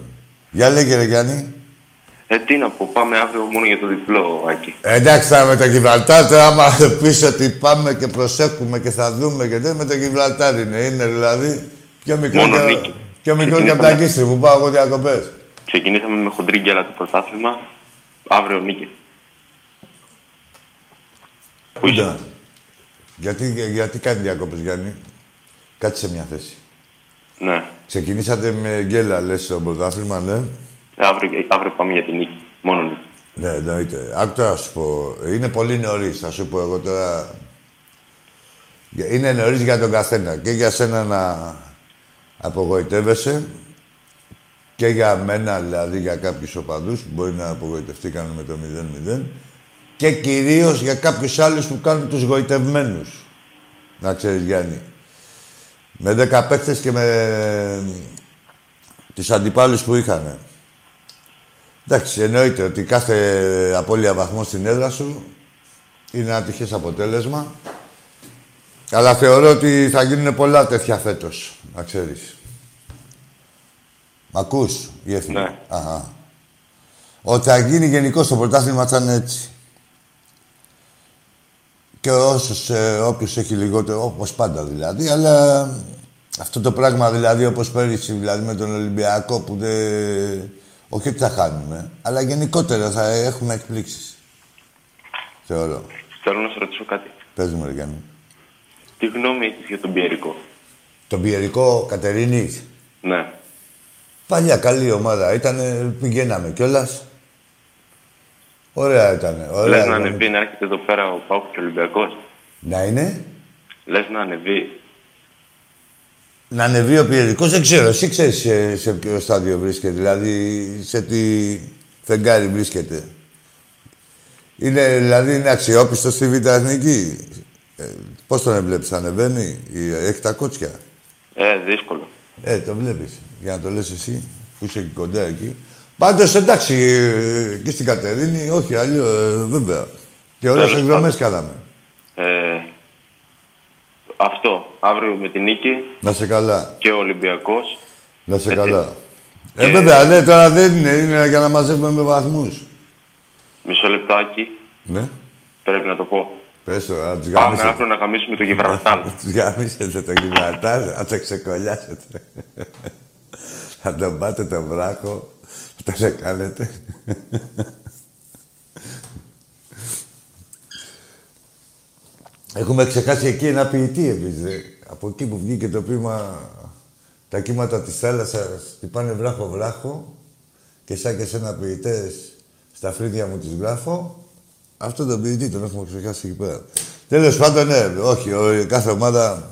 Για 0.53 0.69
λέγε 0.69 0.95
ρε 0.95 1.03
Γιάννη. 1.03 1.53
Ε, 2.27 2.37
τι 2.39 2.57
να 2.57 2.69
πω, 2.69 2.89
πάμε 2.93 3.17
αύριο 3.17 3.41
μόνο 3.43 3.65
για 3.65 3.79
το 3.79 3.87
διπλό, 3.87 4.45
Άκη. 4.49 4.75
Ε, 4.81 4.95
Εντάξει, 4.95 5.29
τώρα 5.29 5.45
με 5.45 5.55
το 5.55 5.65
Γιβραλτάρ, 5.65 6.27
τώρα 6.27 6.47
άμα 6.47 6.65
πεις 7.01 7.23
ότι 7.23 7.49
πάμε 7.49 7.93
και 7.93 8.07
προσέχουμε 8.07 8.79
και 8.79 8.89
θα 8.89 9.11
δούμε 9.11 9.47
και 9.47 9.59
δεν 9.59 9.75
με 9.75 9.85
το 9.85 9.93
Γιβραλτάρ 9.95 10.59
είναι. 10.59 10.77
Είναι 10.77 11.05
δηλαδή 11.07 11.69
πιο 12.03 12.17
μικρό, 12.17 12.41
Μόνο 12.41 12.57
και, 12.57 12.63
νίκη. 12.63 12.93
πιο 13.23 13.35
μικρό 13.35 13.61
και 13.61 13.69
από 13.69 13.81
τα 13.81 13.95
Κίστρι 13.95 14.23
που 14.23 14.39
πάω 14.39 14.57
εγώ 14.57 14.69
διακοπές. 14.69 15.31
Ξεκινήσαμε 15.65 16.15
με 16.15 16.29
χοντρή 16.29 16.59
γκέλα 16.59 16.85
το 16.85 16.91
πρωτάθλημα, 16.97 17.59
αύριο 18.27 18.59
νίκη. 18.59 18.87
Πού 21.73 21.87
είσαι; 21.87 21.95
Κοίτα. 21.95 22.19
Γιατί, 23.17 23.53
γιατί 23.71 23.99
κάνει 23.99 24.19
διακοπές, 24.21 24.59
Γιάννη; 24.59 24.95
Κάτσε 25.77 26.07
σε 26.07 26.13
μια 26.13 26.25
θέση. 26.29 26.53
Ναι. 27.43 27.63
Ξεκινήσατε 27.87 28.51
με 28.51 28.83
γκέλα, 28.83 29.21
λες, 29.21 29.43
στο 29.43 29.59
πρωτάθλημα, 29.59 30.19
ναι; 30.19 30.41
Αύριο, 30.97 31.45
αύριο 31.47 31.73
πάμε 31.77 31.93
για 31.93 32.03
την 32.03 32.15
νίκη. 32.15 32.37
Μόνο 32.61 32.81
νίκη. 32.81 33.07
Ναι, 33.33 33.49
εννοείται. 33.49 34.13
Άκου 34.15 34.33
τώρα 34.35 34.49
να 34.49 34.55
σου 34.55 34.73
πω. 34.73 35.15
Είναι 35.27 35.49
πολύ 35.49 35.77
νωρίς, 35.77 36.19
θα 36.19 36.31
σου 36.31 36.47
πω 36.47 36.59
εγώ 36.59 36.79
τώρα. 36.79 37.35
Είναι 39.11 39.33
νωρίς 39.33 39.61
για 39.61 39.79
τον 39.79 39.91
καθένα. 39.91 40.37
Και 40.37 40.51
για 40.51 40.69
σένα 40.69 41.03
να 41.03 41.53
απογοητεύεσαι 42.37 43.45
και 44.75 44.87
για 44.87 45.15
μένα, 45.15 45.59
δηλαδή 45.59 45.99
για 45.99 46.15
κάποιους 46.15 46.55
οπαδούς 46.55 47.01
που 47.01 47.09
μπορεί 47.13 47.31
να 47.31 47.49
απογοητευτήκαν 47.49 48.25
με 48.35 48.43
το 48.43 48.57
0-0 49.17 49.21
και 49.95 50.11
κυρίως 50.11 50.81
για 50.81 50.95
κάποιους 50.95 51.39
άλλους 51.39 51.65
που 51.65 51.79
κάνουν 51.81 52.09
τους 52.09 52.23
γοητευμένους. 52.23 53.25
Να 53.99 54.13
ξέρεις 54.13 54.43
Γιάννη. 54.43 54.81
Με 55.97 56.13
10 56.13 56.45
παίκτες 56.49 56.79
και 56.79 56.91
με 56.91 57.83
τους 59.13 59.31
αντιπάλους 59.31 59.83
που 59.83 59.95
είχαν. 59.95 60.37
Εντάξει, 61.87 62.21
εννοείται 62.21 62.63
ότι 62.63 62.83
κάθε 62.83 63.73
απώλεια 63.75 64.13
βαθμό 64.13 64.43
στην 64.43 64.65
έδρα 64.65 64.89
σου 64.89 65.23
είναι 66.11 66.29
ένα 66.29 66.43
τυχές 66.43 66.73
αποτέλεσμα. 66.73 67.55
Αλλά 68.91 69.15
θεωρώ 69.15 69.49
ότι 69.49 69.89
θα 69.89 70.03
γίνουν 70.03 70.35
πολλά 70.35 70.67
τέτοια 70.67 70.97
φέτος, 70.97 71.57
να 71.75 71.83
ξέρεις. 71.83 72.35
Μ' 74.31 74.37
ακούς, 74.37 74.89
Γέφη. 75.05 75.31
Ναι. 75.31 75.59
Αχα. 75.67 76.11
Ότι 77.21 77.49
θα 77.49 77.57
γίνει 77.57 77.87
γενικώς 77.87 78.27
το 78.27 78.35
πρωτάθλημα 78.35 78.87
θα 78.87 78.97
είναι 78.97 79.13
έτσι. 79.13 79.52
Και 82.03 82.11
όσους, 82.11 82.69
ε, 82.69 82.99
όποιος 82.99 83.37
έχει 83.37 83.53
λιγότερο, 83.53 84.03
όπως 84.03 84.33
πάντα 84.33 84.63
δηλαδή, 84.63 85.07
αλλά 85.07 85.61
αυτό 86.39 86.61
το 86.61 86.71
πράγμα 86.71 87.11
δηλαδή 87.11 87.45
όπως 87.45 87.71
πέρυσι 87.71 88.13
δηλαδή 88.13 88.45
με 88.45 88.55
τον 88.55 88.75
Ολυμπιακό 88.75 89.41
που 89.41 89.55
δεν... 89.59 90.51
Όχι 90.89 91.07
ότι 91.07 91.17
θα 91.17 91.29
χάνουμε, 91.29 91.91
αλλά 92.01 92.21
γενικότερα 92.21 92.91
θα 92.91 93.07
έχουμε 93.07 93.53
εκπλήξεις. 93.53 94.17
Θεωρώ. 95.43 95.83
Θέλω 96.23 96.39
να 96.39 96.49
σε 96.49 96.59
ρωτήσω 96.59 96.85
κάτι. 96.85 97.09
Πες 97.35 97.49
μου, 97.53 97.65
ρε 97.65 97.71
Γιάννη. 97.71 98.01
Τι 98.99 99.07
γνώμη 99.07 99.45
έχεις 99.45 99.65
για 99.67 99.79
τον 99.79 99.93
Πιερικό; 99.93 100.35
Τον 101.07 101.21
Πιερικό 101.21 101.85
Κατερίνη; 101.89 102.61
Ναι. 103.01 103.33
Παλιά 104.27 104.57
καλή 104.57 104.91
ομάδα. 104.91 105.33
Ήτανε, 105.33 105.95
πηγαίναμε 106.01 106.49
κιόλας. 106.49 107.03
Ωραία 108.73 109.13
ήταν. 109.13 109.47
Ωραία 109.51 109.67
Λες 109.67 109.79
να 109.87 109.95
ήταν. 109.95 110.07
ανεβεί 110.07 110.29
να 110.29 110.37
έρχεται 110.37 110.65
εδώ 110.65 110.77
πέρα 110.77 111.11
ο 111.11 111.21
Πάουκ 111.27 111.43
και 111.51 111.59
ο 111.59 111.63
Ολυμπιακός; 111.63 112.17
Να 112.59 112.83
είναι; 112.83 113.23
Λες 113.85 114.05
να 114.11 114.19
ανεβεί. 114.19 114.79
Να 116.47 116.63
ανεβεί 116.63 116.97
ο 116.99 117.05
Πιερικός, 117.07 117.51
δεν 117.51 117.61
ξέρω. 117.61 117.87
Εσύ 117.87 118.09
ξέρεις 118.09 118.37
σε, 118.39 118.77
σε 118.77 118.93
ποιο 118.93 119.19
στάδιο 119.19 119.57
βρίσκεται. 119.59 119.93
Δηλαδή, 119.93 120.79
σε 120.83 121.01
τι 121.01 121.59
φεγγάρι 122.03 122.47
βρίσκεται. 122.47 123.03
Είναι, 124.57 124.97
δηλαδή, 124.97 125.35
είναι 125.35 125.49
αξιόπιστος 125.49 126.13
στη 126.13 126.27
Β' 126.27 126.45
Εθνική; 126.45 127.17
Ε, 127.77 127.83
πώς 128.27 128.41
τον 128.43 128.65
βλέπεις, 128.65 128.91
ανεβαίνει, 128.91 129.59
ή 129.73 129.91
έχει 129.93 130.19
τα 130.19 130.31
κότσια; 130.31 130.71
Ε, 131.35 131.57
δύσκολο. 131.65 132.07
Ε, 132.43 132.59
το 132.59 132.75
βλέπεις. 132.75 133.19
Για 133.41 133.51
να 133.51 133.59
το 133.61 133.69
λες 133.69 133.91
εσύ, 133.91 134.23
που 134.59 134.65
είσαι 134.65 134.81
και 134.81 134.87
κοντά 134.93 135.21
εκεί. 135.21 135.55
Πάντως, 135.97 136.35
εντάξει, 136.35 136.73
ε, 136.73 137.61
και 137.63 137.71
στην 137.71 137.85
Κατερίνη, 137.85 138.49
όχι, 138.49 138.75
αλλιώς, 138.75 139.07
ε, 139.07 139.45
βέβαια. 139.45 139.85
Και 140.39 140.49
ωραίες 140.49 140.65
Τέλος 140.65 140.81
εκδρομές 140.81 141.15
κάναμε. 141.17 141.49
Ε, 142.15 142.23
αυτό. 144.17 144.65
Αύριο 144.79 145.15
με 145.15 145.29
την 145.29 145.43
νίκη 145.43 145.69
Να 145.99 146.11
σε 146.11 146.27
καλά. 146.27 146.75
και 146.77 146.91
ο 146.91 146.97
Ολυμπιακός. 146.97 147.77
Να 148.23 148.37
σε 148.37 148.51
Έτσι. 148.51 148.61
καλά. 148.61 148.93
Ε, 149.55 149.65
Και- 149.65 149.71
βέβαια, 149.71 150.03
ναι, 150.03 150.23
τώρα 150.23 150.49
δεν 150.49 150.77
είναι. 150.77 150.89
Είναι 150.89 151.27
για 151.27 151.39
να 151.39 151.49
μαζεύουμε 151.49 151.89
με 151.91 152.01
βαθμούς. 152.01 152.61
Μισό 153.63 153.87
λεπτάκι. 153.87 154.47
Ναι. 154.83 155.09
Πρέπει 155.63 155.87
να 155.87 155.95
το 155.95 156.03
πω. 156.03 156.31
Πες 156.65 156.85
το, 156.85 156.93
να 156.93 157.17
τους 157.17 157.29
Πάμε 157.31 157.45
γαμίσετε. 157.45 157.67
αύριο 157.69 157.85
να 157.87 157.95
γαμίσουμε 157.95 158.35
το 158.35 158.43
Γιβραλτάρ. 158.43 158.97
Να 159.05 159.11
τους 159.21 159.31
γαμίσετε 159.31 160.01
το 160.01 160.11
Γιβραλτάρ, 160.21 160.79
να 160.97 161.05
το 161.05 161.19
ξεκολλιάσετε. 161.19 162.21
Θα 163.81 163.95
τον 163.95 164.19
πάτε 164.19 164.43
τον 164.43 164.65
βράχο, 164.67 165.32
θα 165.83 165.91
το 165.91 165.97
σε 165.97 166.09
κάνετε. 166.09 166.69
Έχουμε 172.53 172.85
ξεχάσει 172.85 173.27
εκεί 173.27 173.47
ένα 173.47 173.67
ποιητή 173.67 174.07
εμείς, 174.07 174.41
δε. 174.41 174.57
Από 174.87 175.07
εκεί 175.07 175.25
που 175.25 175.39
βγήκε 175.39 175.69
το 175.69 175.81
ποίημα 175.81 176.39
«Τα 177.29 177.39
κύματα 177.39 177.81
της 177.81 177.99
θάλασσας 177.99 178.61
χτυπάνε 178.77 179.11
βράχο-βράχο 179.11 180.13
και 180.85 180.95
σαν 180.95 181.17
και 181.17 181.25
σένα 181.25 181.53
ποιητές 181.53 182.13
στα 182.73 182.91
φρύδια 182.91 183.27
μου 183.27 183.37
τις 183.37 183.53
γράφω». 183.59 184.17
Αυτό 184.77 185.05
το 185.05 185.19
ποιητή 185.19 185.49
τον 185.49 185.63
έχουμε 185.63 185.85
ξεχάσει 185.85 186.27
εκεί 186.27 186.35
πέρα. 186.37 186.61
Τέλος 187.07 187.37
πάντων, 187.37 187.67
ναι, 187.67 187.85
όχι, 188.01 188.33
ο- 188.33 188.65
κάθε 188.67 188.89
ομάδα... 188.89 189.51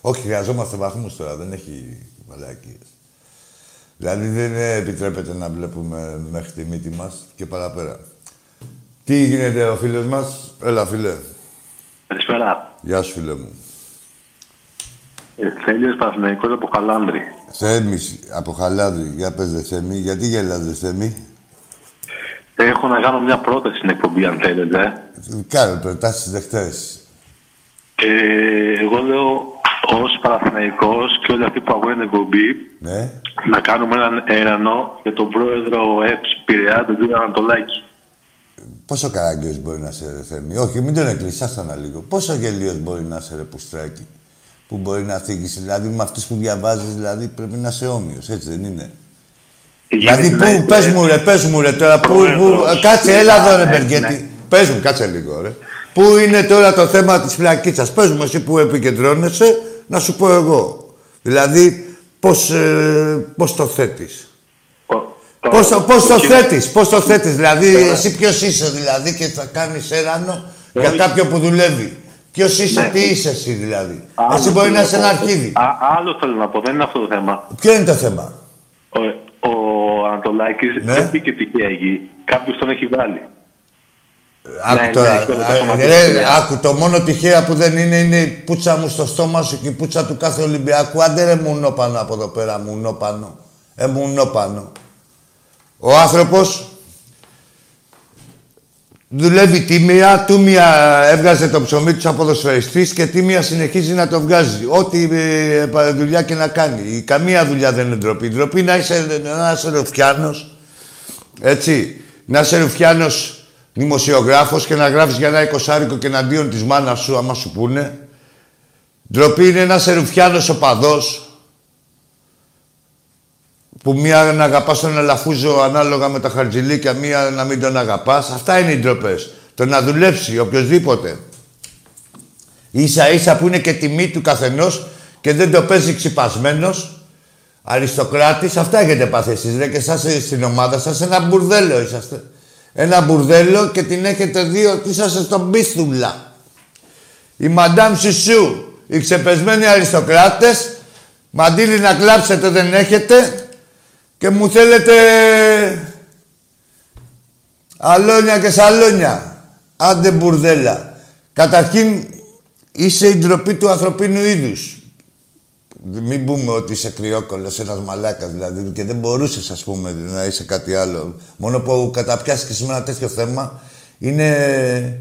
Όχι, 0.00 0.22
χρειαζόμαστε 0.22 0.76
βαθμούς 0.76 1.16
τώρα, 1.16 1.36
δεν 1.36 1.52
έχει 1.52 1.98
μαλακίες. 2.28 2.89
Δηλαδή 4.00 4.28
δεν 4.28 4.54
ε, 4.54 4.74
επιτρέπεται 4.74 5.34
να 5.34 5.48
βλέπουμε 5.48 6.20
μέχρι 6.30 6.52
τη 6.52 6.64
μύτη 6.64 6.88
μας 6.88 7.26
και 7.36 7.46
παραπέρα. 7.46 7.98
Τι 9.04 9.24
γίνεται 9.24 9.64
ο 9.64 9.76
φίλος 9.76 10.04
μας, 10.04 10.54
έλα 10.62 10.86
φίλε. 10.86 11.14
Καλησπέρα. 12.06 12.72
Γεια 12.80 13.02
σου 13.02 13.12
φίλε 13.12 13.34
μου. 13.34 13.48
Ε, 15.36 15.50
Θέλεις 15.64 15.96
Παναθηναϊκός 15.96 16.52
από 16.52 16.70
Χαλάνδρη. 16.74 17.20
Θέμης, 17.50 18.18
από 18.32 18.52
Χαλάδι, 18.52 19.12
για 19.16 19.32
πες 19.32 19.52
δε 19.52 19.62
Θέμη. 19.62 19.96
Γιατί 19.96 20.26
γελάς 20.26 20.64
δε 20.64 20.72
Θέμη; 20.72 21.16
Έχω 22.56 22.88
να 22.88 23.00
κάνω 23.00 23.20
μια 23.20 23.38
πρόταση 23.38 23.76
στην 23.76 23.88
εκπομπή, 23.90 24.24
αν 24.24 24.38
θέλετε. 24.38 25.02
Κάνε 25.48 25.80
προτάσεις 25.80 26.30
δεχτές. 26.30 27.00
Ε, 27.94 28.80
εγώ 28.80 29.02
λέω 29.02 29.49
ω 29.94 30.20
Παναθηναϊκός 30.22 31.08
και 31.26 31.32
όλοι 31.32 31.44
αυτοί 31.44 31.60
που 31.60 31.72
ακούνε 31.76 31.92
την 31.94 32.02
εκπομπή 32.02 32.46
Ναι. 32.80 33.10
να 33.50 33.60
κάνουμε 33.60 33.94
έναν 33.94 34.24
έρανο 34.40 35.00
για 35.02 35.12
τον 35.12 35.28
πρόεδρο 35.28 35.80
ΕΠΣ 36.12 36.28
Πειραιά, 36.44 36.84
τον 36.86 36.96
κύριο 36.98 37.16
Ανατολάκη. 37.16 37.82
Πόσο 38.86 39.10
καράγκιος 39.10 39.58
μπορεί 39.58 39.80
να 39.80 39.88
είσαι 39.88 40.04
ρε 40.16 40.22
Θέμη; 40.34 40.56
Όχι, 40.56 40.80
μην 40.80 40.94
τον 40.94 41.06
εκκλεισάς 41.06 41.56
ένα 41.58 41.76
λίγο. 41.76 42.04
Πόσο 42.08 42.34
γελίος 42.34 42.78
μπορεί 42.78 43.02
να 43.02 43.16
είσαι 43.16 43.34
ρε 43.36 43.42
Πουστράκη. 43.42 44.06
Που 44.68 44.76
μπορεί 44.76 45.02
να 45.02 45.16
θίγεις. 45.18 45.60
Δηλαδή 45.60 45.88
με 45.88 46.02
αυτούς 46.02 46.24
που 46.24 46.34
διαβάζεις, 46.38 46.94
δηλαδή 46.94 47.28
πρέπει 47.28 47.56
να 47.56 47.68
είσαι 47.68 47.86
όμοιος. 47.86 48.28
Έτσι 48.28 48.48
δεν 48.48 48.64
είναι; 48.64 48.90
Δηλαδή, 49.88 50.26
Γίνεται 50.26 50.44
πού, 50.52 50.58
να- 50.58 50.64
πες 50.64 50.86
μου 50.86 51.06
ρε, 51.06 51.18
πες 51.18 51.44
μου 51.44 51.60
ρε 51.60 51.72
τώρα, 51.72 52.00
πού, 52.00 52.08
πού, 52.08 52.14
Πρόεδρος. 52.18 52.76
ε, 52.76 52.80
κάτσε, 52.80 53.18
έλα 53.18 53.46
εδώ 53.46 53.56
ρε 53.56 53.64
Ναι, 53.64 53.70
Μπεργκέτη. 53.70 54.00
ναι. 54.00 54.20
Πες 54.48 54.68
μου, 54.70 54.80
κάτσε 54.82 55.06
λίγο 55.06 55.40
ρε. 55.40 55.52
Πού 55.94 56.02
είναι 56.26 56.42
τώρα 56.42 56.72
το 56.74 56.86
θέμα 56.86 57.20
της 57.20 57.34
φλακίτσας. 57.34 57.92
Πες 57.92 58.10
μου 58.10 58.22
εσύ 58.22 58.40
που 58.42 58.58
επικεντρώνεσαι, 58.58 59.58
να 59.90 59.98
σου 59.98 60.14
πω 60.16 60.32
εγώ. 60.32 60.94
Δηλαδή, 61.22 61.96
πώς, 62.20 62.50
ε, 62.50 63.26
πώς 63.36 63.54
το 63.54 63.66
θέτεις; 63.66 64.28
Ο- 64.86 64.94
το- 65.40 65.48
Πώς, 65.48 65.68
το- 65.68 65.80
πώς 65.80 66.06
το 66.06 66.14
κύριο- 66.20 66.36
θέτεις, 66.36 66.70
πώς 66.72 66.88
το 66.88 67.00
θέτεις; 67.00 67.36
Δηλαδή, 67.36 67.70
Ναι. 67.72 67.78
εσύ 67.80 68.16
ποιος 68.16 68.42
είσαι 68.42 68.70
δηλαδή 68.70 69.14
και 69.14 69.26
θα 69.26 69.44
κάνεις 69.52 69.90
έρανο 69.90 70.44
για 70.72 70.88
Όχι. 70.88 70.96
κάποιον 70.98 71.28
που 71.28 71.38
δουλεύει. 71.38 71.96
Ποιος 72.32 72.58
είσαι, 72.58 72.80
Ναι. 72.80 72.88
τι 72.88 73.00
είσαι 73.00 73.28
εσύ 73.28 73.52
δηλαδή; 73.52 74.04
Άλλο 74.14 74.34
εσύ 74.34 74.50
μπορεί 74.50 74.64
θέλω 74.66 74.76
να 74.76 74.82
είσαι 74.82 74.96
πω. 74.96 75.02
ένα 75.02 75.08
αρχίδι. 75.08 75.52
Α, 75.54 75.62
άλλο 75.98 76.16
θέλω 76.20 76.34
να 76.34 76.48
πω, 76.48 76.60
δεν 76.60 76.74
είναι 76.74 76.82
αυτό 76.84 76.98
το 77.00 77.06
θέμα. 77.14 77.48
Ποιο 77.60 77.72
είναι 77.74 77.84
το 77.84 77.92
θέμα; 77.94 78.32
Ο, 78.88 79.00
ο 79.48 80.06
Ανατολάκης 80.06 80.74
Ναι. 80.84 80.92
δεν 80.92 81.10
πήγε 81.10 81.32
τυχαία 81.32 81.68
εκεί. 81.68 82.00
Κάποιος 82.24 82.58
τον 82.58 82.70
έχει 82.70 82.86
βάλει. 82.86 83.20
Άκου 84.64 84.84
Ναι, 84.84 84.90
τώρα. 84.92 85.12
ναι, 85.12 85.18
αυτό 85.18 85.32
το 85.34 85.40
α, 85.42 85.44
θέμα 85.44 85.76
ρε, 85.76 85.84
της 85.84 86.18
άκου, 86.38 86.58
το 86.62 86.72
μόνο 86.72 87.00
τυχαία 87.00 87.44
που 87.44 87.54
δεν 87.54 87.76
είναι 87.76 87.96
είναι 87.96 88.20
η 88.20 88.26
πουτσα 88.26 88.76
μου 88.76 88.88
στο 88.88 89.06
στόμα 89.06 89.42
σου 89.42 89.60
και 89.62 89.68
η 89.68 89.70
πουτσα 89.70 90.04
του 90.04 90.16
κάθε 90.16 90.42
Ολυμπιακού. 90.42 91.02
Άντε 91.02 91.24
ρε 91.24 91.34
μουνό 91.34 91.70
πάνω 91.70 92.00
από 92.00 92.14
εδώ 92.14 92.28
πέρα, 92.28 92.58
μουνό 92.58 92.92
πάνω. 92.92 93.38
Ε, 93.74 93.86
μουνό 93.86 94.24
πάνω. 94.26 94.72
Ο 95.78 95.96
άνθρωπος 95.96 96.64
δουλεύει 99.08 99.60
τίμια, 99.60 100.24
τούμια 100.26 101.00
έβγαζε 101.10 101.48
το 101.48 101.62
ψωμί 101.62 101.94
του 101.94 102.08
από 102.08 102.18
ποδοσφαιριστής 102.18 102.92
και 102.92 103.06
τίμια 103.06 103.42
συνεχίζει 103.42 103.92
να 103.92 104.08
το 104.08 104.20
βγάζει. 104.20 104.64
Ό,τι 104.68 105.08
ε, 105.12 105.68
ε, 105.76 105.92
δουλειά 105.92 106.22
και 106.22 106.34
να 106.34 106.48
κάνει. 106.48 106.96
Η 106.96 107.02
καμία 107.02 107.46
δουλειά 107.46 107.72
δεν 107.72 107.86
είναι 107.86 107.96
ντροπή. 107.96 108.28
Ντροπή 108.28 108.62
να 108.62 108.76
είσαι, 108.76 109.22
να 109.38 109.52
είσαι 109.52 109.70
ρουφιάνος, 109.70 110.56
έτσι. 111.40 112.00
Να 112.24 112.40
είσαι 112.40 112.58
ρουφιάνος 112.58 113.39
δημοσιογράφος 113.72 114.66
και 114.66 114.74
να 114.74 114.88
γράφεις 114.88 115.16
για 115.16 115.28
ένα 115.28 115.42
εικοσάρικο 115.42 115.96
και 115.96 116.06
εναντίον 116.06 116.50
της 116.50 116.62
μάνας 116.62 117.00
σου, 117.00 117.16
άμα 117.16 117.34
σου 117.34 117.52
πούνε. 117.52 117.98
Ντροπή 119.12 119.48
είναι 119.48 119.64
να 119.64 119.74
είσαι 119.74 119.94
ρουφιάνος 119.94 120.48
οπαδός, 120.48 121.30
που 123.82 123.94
μία 123.94 124.32
να 124.32 124.44
αγαπάς 124.44 124.80
τον 124.80 124.98
Αλαφούζο 124.98 125.60
ανάλογα 125.60 126.08
με 126.08 126.20
τα 126.20 126.28
χαρτζηλίκια, 126.28 126.92
μία 126.92 127.30
να 127.30 127.44
μην 127.44 127.60
τον 127.60 127.76
αγαπάς. 127.76 128.30
Αυτά 128.30 128.58
είναι 128.58 128.72
οι 128.72 128.76
ντροπές. 128.76 129.30
Το 129.54 129.64
να 129.64 129.82
δουλέψει 129.82 130.38
οποιοδήποτε. 130.38 131.18
Ίσα 132.70 133.10
ίσα 133.10 133.36
που 133.36 133.46
είναι 133.46 133.58
και 133.58 133.72
τιμή 133.72 134.08
του 134.08 134.20
καθενός 134.20 134.86
και 135.20 135.32
δεν 135.32 135.50
το 135.50 135.62
παίζει 135.62 135.94
ξυπασμένος, 135.94 137.00
αριστοκράτης, 137.62 138.56
αυτά 138.56 138.78
έχετε 138.78 139.06
πάθει 139.06 139.30
εσείς, 139.30 139.56
ρε, 139.56 139.68
και 139.68 139.76
εσάς 139.76 140.04
ε, 140.04 140.20
στην 140.20 140.42
ομάδα 140.42 140.78
σας 140.78 141.00
ένα 141.00 141.20
μπουρδέλο 141.20 141.80
είσαστε. 141.80 142.22
Ένα 142.72 143.00
μπουρδέλο 143.00 143.68
και 143.68 143.82
την 143.82 144.04
έχετε 144.04 144.42
δει 144.42 144.66
ότι 144.66 144.88
είσαστε 144.88 145.22
στον 145.22 145.50
πίθουλα. 145.50 146.32
Η 147.36 147.48
Μαντάμ 147.48 147.96
Σισού, 147.96 148.64
οι 148.86 149.00
ξεπεσμένοι 149.00 149.66
αριστοκράτες, 149.66 150.76
μαντήλι 151.30 151.78
να 151.78 151.94
κλάψετε 151.94 152.48
δεν 152.48 152.74
έχετε 152.74 153.48
και 154.18 154.30
μου 154.30 154.50
θέλετε 154.50 154.92
αλόνια 157.78 158.38
και 158.38 158.50
σαλόνια. 158.50 159.44
Άντε 159.76 160.10
μπουρδέλα. 160.10 160.98
Καταρχήν, 161.32 162.06
είσαι 162.72 163.08
η 163.08 163.14
ντροπή 163.14 163.54
του 163.54 163.70
ανθρωπίνου 163.70 164.24
είδους. 164.24 164.79
Μην 165.84 166.24
πούμε 166.24 166.50
ότι 166.52 166.72
είσαι 166.72 166.90
κρυόκολλος, 166.90 167.58
ένας 167.58 167.80
μαλάκας 167.80 168.30
δηλαδή 168.30 168.70
και 168.70 168.84
δεν 168.84 168.96
μπορούσες 168.96 169.50
ας 169.50 169.64
πούμε 169.64 169.92
να 169.92 170.24
είσαι 170.24 170.44
κάτι 170.44 170.74
άλλο. 170.74 171.14
Μόνο 171.36 171.60
που 171.60 171.90
καταπιάστηκες 171.92 172.60
με 172.60 172.74
ένα 172.74 172.82
τέτοιο 172.82 173.08
θέμα 173.08 173.60
είναι... 173.98 174.98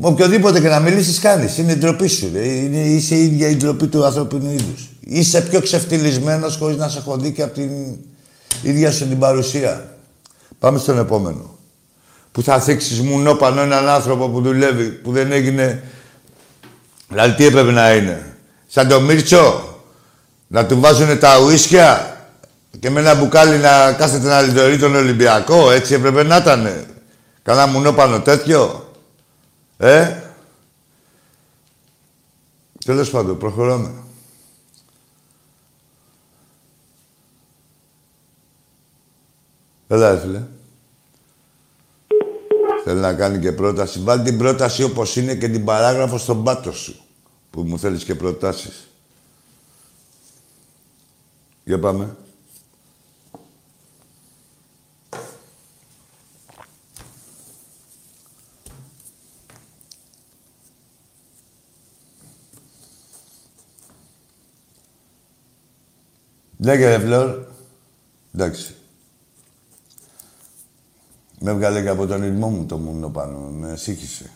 Οποιοδήποτε 0.00 0.60
και 0.60 0.68
να 0.68 0.80
μιλήσεις 0.80 1.18
κάνεις. 1.18 1.58
Είναι 1.58 1.72
η 1.72 1.76
ντροπή 1.76 2.06
σου. 2.06 2.30
Ρε. 2.32 2.46
Είναι, 2.46 2.78
είσαι 2.78 3.14
η 3.14 3.24
ίδια 3.24 3.48
η 3.48 3.56
ντροπή 3.56 3.86
του 3.86 4.04
ανθρώπινου 4.04 4.50
είδους. 4.50 4.88
Είσαι 5.00 5.40
πιο 5.40 5.60
ξεφτυλισμένος 5.60 6.56
χωρίς 6.56 6.76
να 6.76 6.88
σε 6.88 6.98
έχω 6.98 7.16
δει 7.16 7.32
και 7.32 7.42
από 7.42 7.54
την 7.54 7.70
ίδια 8.62 8.92
σου 8.92 9.08
την 9.08 9.18
παρουσία. 9.18 9.96
Πάμε 10.58 10.78
στον 10.78 10.98
επόμενο. 10.98 11.58
Που 12.32 12.42
θα 12.42 12.60
θίξεις 12.60 13.00
μουνόπανο 13.00 13.60
έναν 13.60 13.88
άνθρωπο 13.88 14.28
που 14.28 14.40
δουλεύει, 14.40 14.88
που 14.88 15.12
δεν 15.12 15.32
έγινε... 15.32 15.82
Δηλαδή 17.08 17.34
τι 17.34 17.44
έπρεπε 17.44 17.70
να 17.70 17.94
είναι. 17.94 18.36
Σαν 18.66 18.88
το 18.88 19.00
Μίρτσο, 19.00 19.71
να 20.52 20.66
του 20.66 20.80
βάζουν 20.80 21.18
τα 21.18 21.38
ουίσκια 21.38 22.16
και 22.80 22.90
με 22.90 23.00
ένα 23.00 23.14
μπουκάλι 23.14 23.58
να 23.58 23.92
κάθεται 23.92 24.28
να 24.28 24.40
λιτορεί 24.40 24.78
τον 24.78 24.94
Ολυμπιακό. 24.94 25.70
Έτσι 25.70 25.94
έπρεπε 25.94 26.22
να 26.22 26.36
ήταν. 26.36 26.86
Κανένα 27.42 27.66
μουνόπανο 27.66 28.20
τέτοιο. 28.20 28.90
Ε. 29.76 30.22
Τέλος 32.84 33.10
πάντων, 33.10 33.38
προχωράμε. 33.38 33.92
Έλα, 39.88 40.16
φίλε. 40.18 40.42
Θέλει 42.84 43.00
να 43.00 43.14
κάνει 43.14 43.38
και 43.38 43.52
πρόταση. 43.52 44.00
Βάλει 44.02 44.22
την 44.22 44.38
πρόταση 44.38 44.82
όπως 44.82 45.16
είναι 45.16 45.34
και 45.34 45.48
την 45.48 45.64
παράγραφο 45.64 46.18
στον 46.18 46.44
πάτο 46.44 46.72
σου. 46.72 47.00
Που 47.50 47.62
μου 47.62 47.78
θέλεις 47.78 48.04
και 48.04 48.14
προτάσεις. 48.14 48.91
Για 51.64 51.78
πάμε. 51.78 52.16
Λέγε 66.58 66.96
ρε 66.96 66.98
Φλόρ. 66.98 67.44
Εντάξει. 68.34 68.74
Με 71.38 71.50
έβγαλε 71.50 71.82
και 71.82 71.88
από 71.88 72.06
τον 72.06 72.20
ρυθμό 72.20 72.48
μου 72.48 72.66
το 72.66 72.78
μουνό 72.78 73.10
πάνω. 73.10 73.38
Με 73.38 73.76
σύγχυσε. 73.76 74.30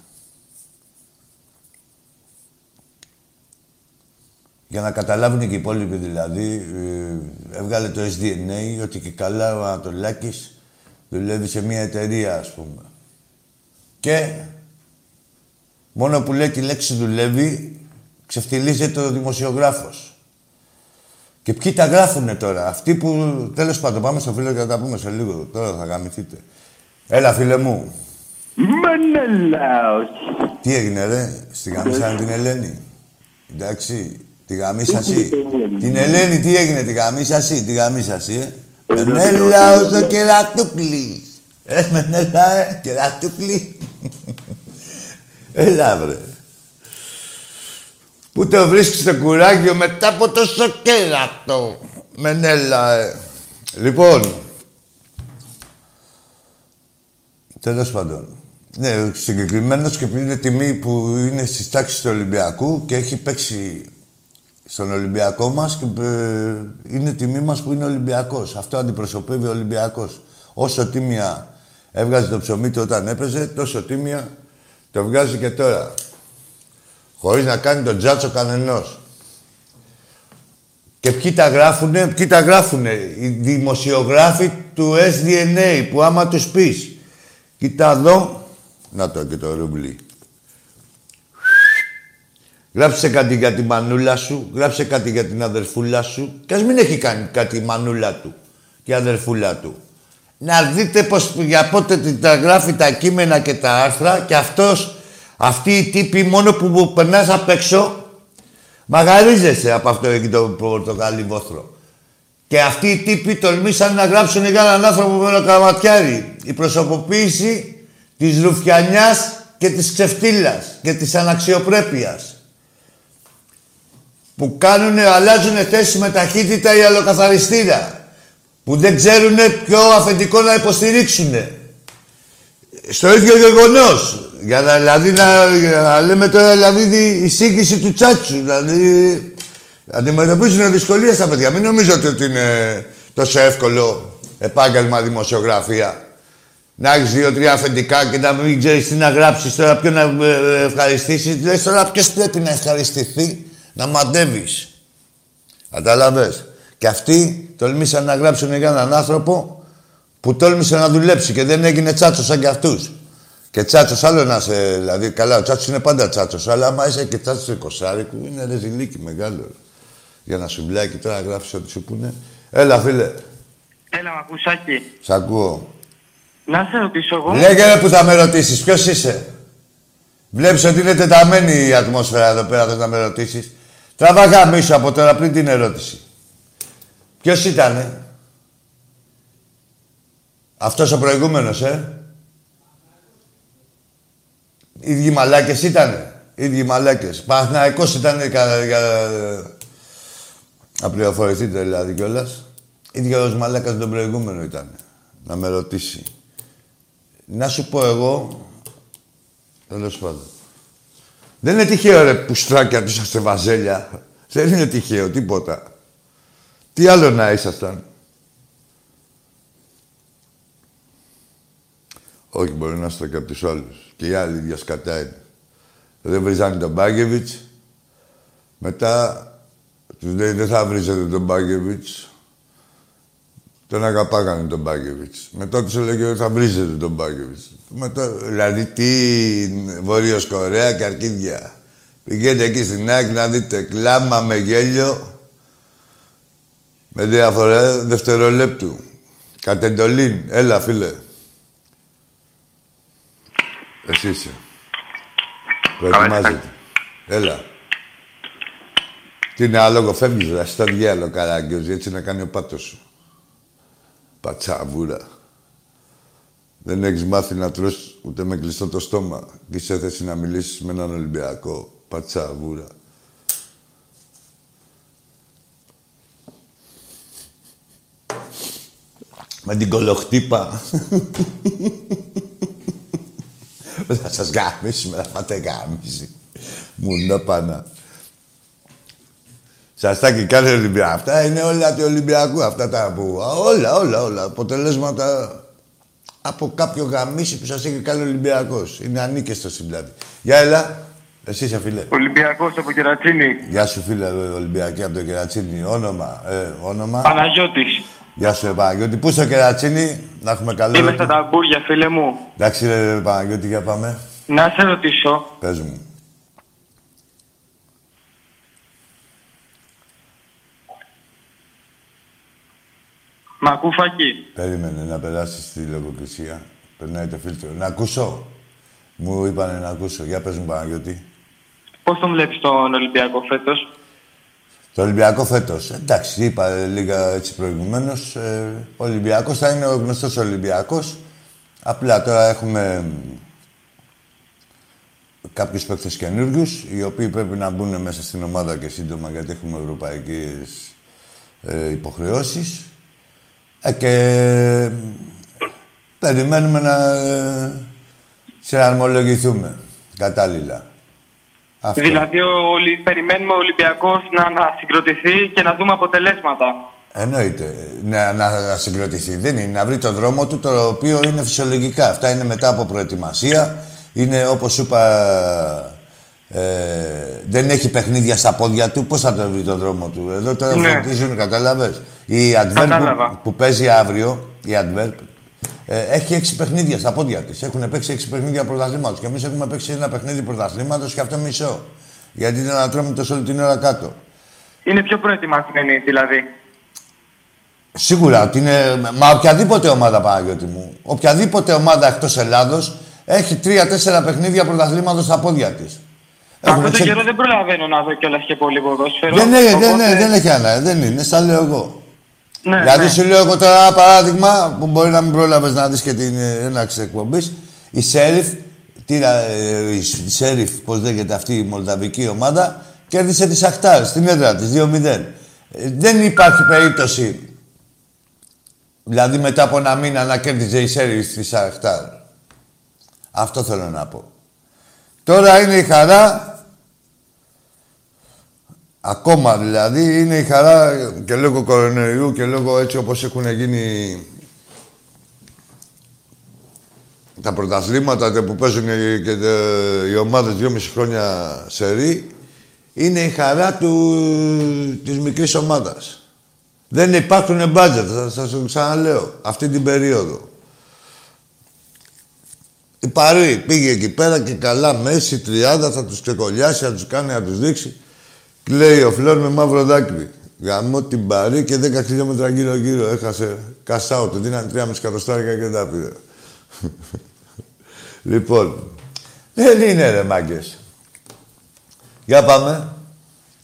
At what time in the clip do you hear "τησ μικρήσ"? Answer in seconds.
454.85-455.35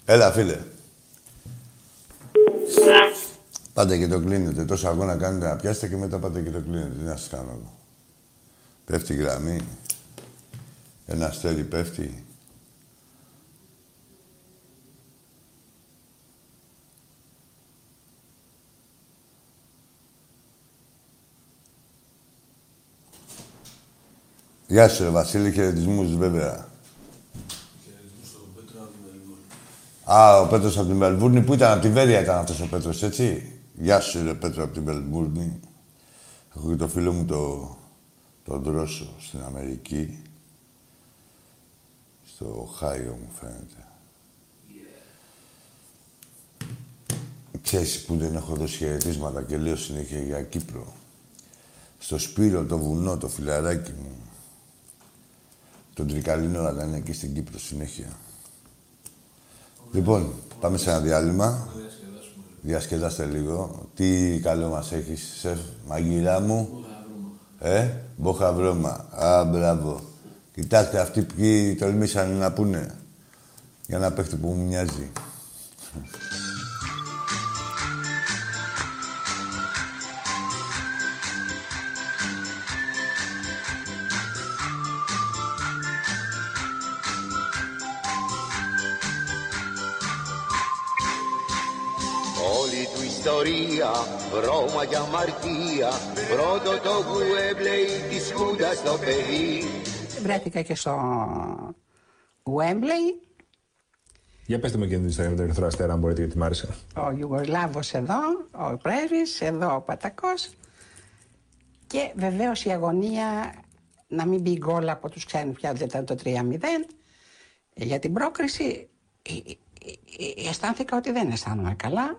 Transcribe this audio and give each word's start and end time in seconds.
Έλα, 0.04 0.32
φίλε. 0.32 0.58
Πάτε 3.72 3.98
και 3.98 4.08
το 4.08 4.20
κλείνετε. 4.20 4.64
Τόσο 4.64 4.88
αγώνα 4.88 5.16
κάνετε 5.16 5.46
να 5.46 5.56
πιάσετε 5.56 5.88
και 5.88 5.96
μετά 5.96 6.18
πάτε 6.18 6.40
και 6.40 6.50
το 6.50 6.60
κλείνετε. 6.60 6.94
Τι 6.98 7.04
να 7.04 7.16
σας 7.16 7.28
κάνω 7.28 7.48
εγώ. 7.48 7.72
Πέφτει 8.84 9.12
η 9.12 9.16
γραμμή. 9.16 9.60
Ένας 11.06 11.28
αστέρι 11.28 11.62
πέφτει. 11.62 12.24
Γεια 24.72 24.88
σου, 24.88 25.02
ρε 25.02 25.08
Βασίλη, 25.08 25.52
χαιρετισμούς 25.52 26.16
βέβαια. 26.16 26.68
Α, 30.04 30.40
ο 30.40 30.46
Πέτρος 30.46 30.78
από 30.78 30.86
την 30.86 30.96
Μελβούρνη. 30.96 31.42
Πού 31.42 31.54
ήταν, 31.54 31.72
από 31.72 31.80
την 31.80 31.92
Βέρεια 31.92 32.20
ήταν 32.20 32.38
αυτός 32.38 32.60
ο 32.60 32.66
Πέτρος, 32.66 33.02
έτσι; 33.02 33.52
Γεια 33.74 34.00
σου, 34.00 34.24
ρε 34.24 34.34
Πέτρο, 34.34 34.64
από 34.64 34.72
την 34.72 34.82
Μελβούρνη. 34.82 35.60
Έχω 36.56 36.68
και 36.68 36.76
το 36.76 36.88
φίλο 36.88 37.12
μου 37.12 37.24
το, 37.24 37.76
το 38.44 38.58
Δρόσο 38.58 39.06
στην 39.20 39.40
Αμερική. 39.42 40.22
Στο 42.34 42.68
Χάιο 42.76 43.18
μου 43.20 43.30
φαίνεται. 43.40 43.86
Ξέρεις 47.62 48.04
που 48.04 48.16
δεν 48.16 48.34
έχω 48.34 48.54
δώσει 48.54 48.76
χαιρετίσματα 48.76 49.42
και 49.42 49.56
λέω 49.56 49.76
συνέχεια 49.76 50.20
για 50.20 50.42
Κύπρο. 50.42 50.92
Στο 51.98 52.18
Σπύρο, 52.18 52.64
το 52.64 52.78
βουνό, 52.78 53.16
το 53.16 53.28
φιλαράκι 53.28 53.92
μου. 53.92 54.21
Τον 55.94 56.06
Τρικαλίνο, 56.06 56.60
αλλά 56.60 56.84
είναι 56.84 56.96
εκεί 56.96 57.12
στην 57.12 57.34
Κύπρο 57.34 57.58
συνέχεια. 57.58 58.06
Λοιπόν, 59.92 60.32
πάμε 60.60 60.78
σε 60.78 60.90
ένα 60.90 61.00
διάλειμμα. 61.00 61.68
Διασκεδάστε 62.62 63.24
λίγο. 63.24 63.88
Τι 63.94 64.40
καλό 64.42 64.68
μας 64.68 64.92
έχεις, 64.92 65.36
σεφ, 65.38 65.58
μαγειρά 65.86 66.40
μου. 66.40 66.84
Ε, 67.58 67.90
μποχαβρώμα. 68.16 69.06
Α, 69.10 69.44
μπράβο. 69.44 70.00
Κοιτάξτε, 70.54 71.00
αυτοί 71.00 71.22
ποιοι 71.22 71.74
τολμήσαν 71.74 72.30
να 72.30 72.52
πούνε. 72.52 72.94
Για 73.86 73.98
να 73.98 74.12
παίχτη 74.12 74.36
που 74.36 74.48
μου 74.48 74.64
μοιάζει. 74.64 75.10
Του 93.52 93.58
ιστορία, 93.58 93.90
βρώμα 94.32 94.84
για 94.84 95.00
αμαρτία. 95.00 95.90
Πρώτο 96.34 96.70
το 96.82 96.90
Γουέμπλεϊ 97.08 97.86
της 98.10 98.32
Χούντας 98.32 98.82
το 98.82 98.98
παιδί. 98.98 99.64
Βρέθηκα 100.22 100.62
και 100.62 100.74
στο 100.74 100.94
Wembley, 102.42 103.26
Για 104.46 104.58
πετε 104.58 104.78
μου 104.78 104.86
και 104.86 104.96
την 104.96 105.06
ιστορία 105.06 105.30
με 105.30 105.36
τον 105.36 105.44
Ερυθρό 105.44 105.66
Αστέρα, 105.66 105.92
αν 105.92 105.98
μπορείτε, 105.98 106.20
γιατί 106.20 106.38
μ' 106.38 106.42
άρεσε. 106.42 106.68
ο 106.96 107.12
Ιουγκοσλάβος 107.18 107.92
εδώ, 107.92 108.20
ο 108.50 108.76
πρέσβης, 108.76 109.40
εδώ 109.40 109.74
ο 109.74 109.80
Πατακός. 109.80 110.50
Και 111.86 112.12
βεβαίως 112.16 112.64
η 112.64 112.70
αγωνία 112.70 113.54
να 114.08 114.26
μην 114.26 114.40
μπει 114.40 114.56
γκολ 114.58 114.88
από 114.88 115.10
τους 115.10 115.24
ξένους 115.24 115.56
πια, 115.56 115.72
δεν 115.72 115.86
ήταν 115.86 116.04
το 116.04 116.16
3-0 116.24 116.28
για 117.74 117.98
την 117.98 118.12
πρόκριση 118.12 118.88
ε, 119.22 119.32
ε, 119.32 119.52
ε, 120.44 120.48
αισθάνθηκα 120.48 120.96
ότι 120.96 121.12
δεν 121.12 121.30
αισθάνομαι 121.30 121.74
καλά. 121.74 122.18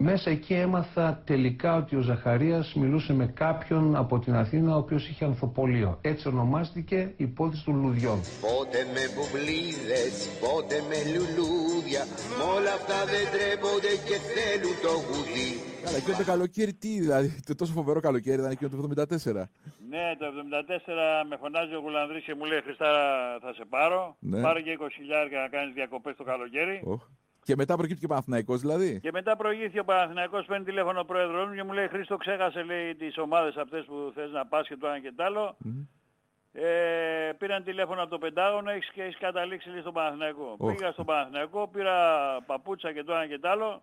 Μέσα 0.00 0.30
εκεί 0.30 0.54
έμαθα 0.54 1.22
τελικά 1.26 1.76
ότι 1.76 1.96
ο 1.96 2.00
Ζαχαρίας 2.00 2.74
μιλούσε 2.74 3.12
με 3.12 3.26
κάποιον 3.26 3.96
από 3.96 4.18
την 4.18 4.34
Αθήνα 4.34 4.74
ο 4.74 4.78
οποίος 4.78 5.08
είχε 5.08 5.24
ανθοπολείο. 5.24 5.98
Έτσι 6.00 6.28
ονομάστηκε 6.28 6.96
η 7.16 7.24
υπόθεση 7.24 7.64
των 7.64 7.80
λουδιών. 7.80 8.20
Πότε 8.40 8.78
με 8.94 9.02
μπουμπλίδες, 9.14 10.14
πότε 10.40 10.76
με 10.88 10.98
λουλούδια 11.12 12.02
Μ' 12.38 12.42
όλα 12.56 12.72
αυτά 12.78 12.98
δεν 13.12 13.24
τρέπονται 13.34 13.92
και 14.08 14.16
θέλουν 14.32 14.76
το 14.84 14.92
γουδί 15.06 15.50
Καλά, 15.84 15.96
εκείνο 15.96 16.16
το 16.16 16.24
καλοκαίρι 16.24 16.74
τι, 16.74 17.00
δηλαδή, 17.04 17.28
το 17.46 17.54
τόσο 17.54 17.72
φοβερό 17.72 18.00
καλοκαίρι 18.00 18.38
ήταν 18.38 18.50
εκείνο 18.50 18.70
το 18.70 18.76
74. 18.96 19.42
Ναι, 19.92 20.06
το 20.18 20.26
74 20.26 20.30
με 21.28 21.36
φωνάζει 21.42 21.74
ο 21.74 21.80
Γουλανδρής 21.84 22.24
και 22.24 22.34
μου 22.34 22.44
λέει 22.44 22.60
Χριστά 22.60 22.90
θα 23.40 23.52
σε 23.54 23.64
πάρω. 23.68 24.16
Ναι. 24.18 24.40
Πάρε 24.42 24.60
και 24.60 24.78
20 24.80 24.86
χιλιάρια 24.94 25.40
να 25.40 25.48
κάνεις 25.48 25.74
διακοπές 25.74 26.16
το 26.16 26.24
καλοκαίρι. 26.24 26.80
Οχ. 26.84 27.02
Και 27.48 27.56
μετά 27.56 27.76
προκύπτει 27.76 28.00
και 28.00 28.04
ο 28.04 28.08
Παναθηναϊκός 28.08 28.60
δηλαδή. 28.60 29.00
Και 29.00 29.10
μετά 29.12 29.36
προηγήθηκε 29.36 29.80
ο 29.80 29.84
Παναθηναϊκός, 29.84 30.46
παίρνει 30.46 30.64
τηλέφωνο 30.64 31.00
ο 31.00 31.04
πρόεδρος 31.04 31.48
μου 31.48 31.54
και 31.54 31.62
μου 31.62 31.72
λέει 31.72 31.88
Χρήστο 31.88 32.16
ξέχασε 32.16 32.62
λέει 32.62 32.94
τις 32.94 33.18
ομάδες 33.18 33.56
αυτές 33.56 33.84
που 33.84 34.12
θες 34.14 34.30
να 34.30 34.46
πας 34.46 34.68
και 34.68 34.76
το 34.76 34.86
ένα 34.86 34.98
και 34.98 35.12
το 35.16 35.24
άλλο. 35.24 35.56
Ε, 36.52 37.32
πήραν 37.38 37.64
τηλέφωνο 37.64 38.00
από 38.00 38.10
το 38.10 38.18
Πεντάγωνο 38.18 38.70
έχεις, 38.70 38.90
και 38.90 39.02
έχεις 39.02 39.18
καταλήξει 39.18 39.68
λέει, 39.68 39.80
στον 39.80 39.92
Παναθηναϊκό. 39.92 40.54
Οχ. 40.58 40.74
Πήγα 40.74 40.92
στον 40.92 41.04
Παναθηναϊκό, 41.04 41.68
πήρα 41.68 41.96
παπούτσα 42.46 42.92
και 42.92 43.04
το 43.04 43.12
ένα 43.12 43.26
και 43.26 43.38
το 43.38 43.48
άλλο 43.48 43.82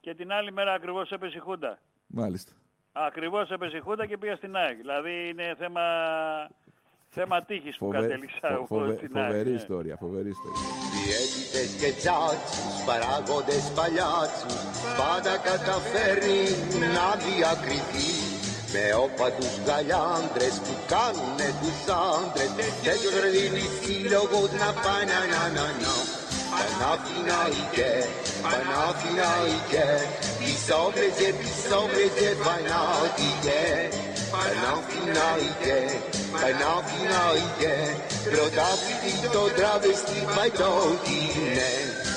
και 0.00 0.14
την 0.14 0.32
άλλη 0.32 0.52
μέρα 0.52 0.72
ακριβώς 0.72 1.10
έπεσε 1.10 1.36
η 1.36 1.40
Χούντα. 1.40 1.78
Μάλιστα. 2.06 2.52
Ακριβώς 2.92 3.50
έπεσε 3.50 3.76
η 3.76 3.80
Χούντα 3.80 4.06
και 4.06 4.18
πήγα 4.18 4.36
στην 4.36 4.56
ΑΕΚ. 4.56 4.76
Δηλαδή 4.76 5.28
είναι 5.28 5.54
θέμα, 5.58 5.82
θέμα 7.16 7.36
τύχης 7.48 7.74
που 7.78 7.84
Φοβε- 7.84 8.00
κατέληξα 8.00 8.38
φο- 8.48 8.54
εγώ 8.56 8.64
φοβε- 8.72 8.96
στην 8.98 9.12
ΑΕΚ. 9.16 9.26
Φοβερή 9.30 9.50
ναι. 9.54 9.60
ιστορία, 9.62 9.96
φοβερή 10.04 10.30
ιστορία. 10.36 10.62
Διαίτητες 10.96 11.70
και 11.80 11.90
τσάτσους, 12.00 12.74
παράγοντες 12.88 13.64
παλιάτσους 13.78 14.56
Πάντα 15.00 15.34
καταφέρνει 15.48 16.42
να 16.96 17.06
διακριθεί 17.24 18.10
Με 18.74 18.84
όπα 19.06 19.26
τους 19.36 19.52
γαλιάντρες 19.66 20.54
που 20.64 20.74
κάνουνε 20.92 21.48
τους 21.60 21.78
άντρες 22.08 22.50
Τέτοιος 22.58 23.02
ρε 23.22 23.28
δίνει 23.36 23.66
σύλλογος 23.82 24.50
να 24.62 24.70
πάει 24.84 25.04
να 25.12 25.20
να 25.34 25.42
να 25.56 25.66
να 25.86 25.94
Παναθηναϊκέ, 26.58 27.92
Παναθηναϊκέ 28.50 29.88
Πισόβρεζε, 30.38 31.28
πισόβρεζε, 31.40 32.30
Παναθηναϊκέ 32.44 32.44
Παναθηναϊκέ, 32.46 33.70
Παναθηναϊκέ 33.86 34.13
Πρωτάθλητη 38.24 39.28
το 39.32 39.40
τραβεστή 39.56 40.24
πάει 40.36 40.50
το 40.50 40.98
είναι 41.06 41.72
Σταυρός 41.74 41.84
με 41.84 41.84
πάνω 41.84 42.04
με 42.04 42.13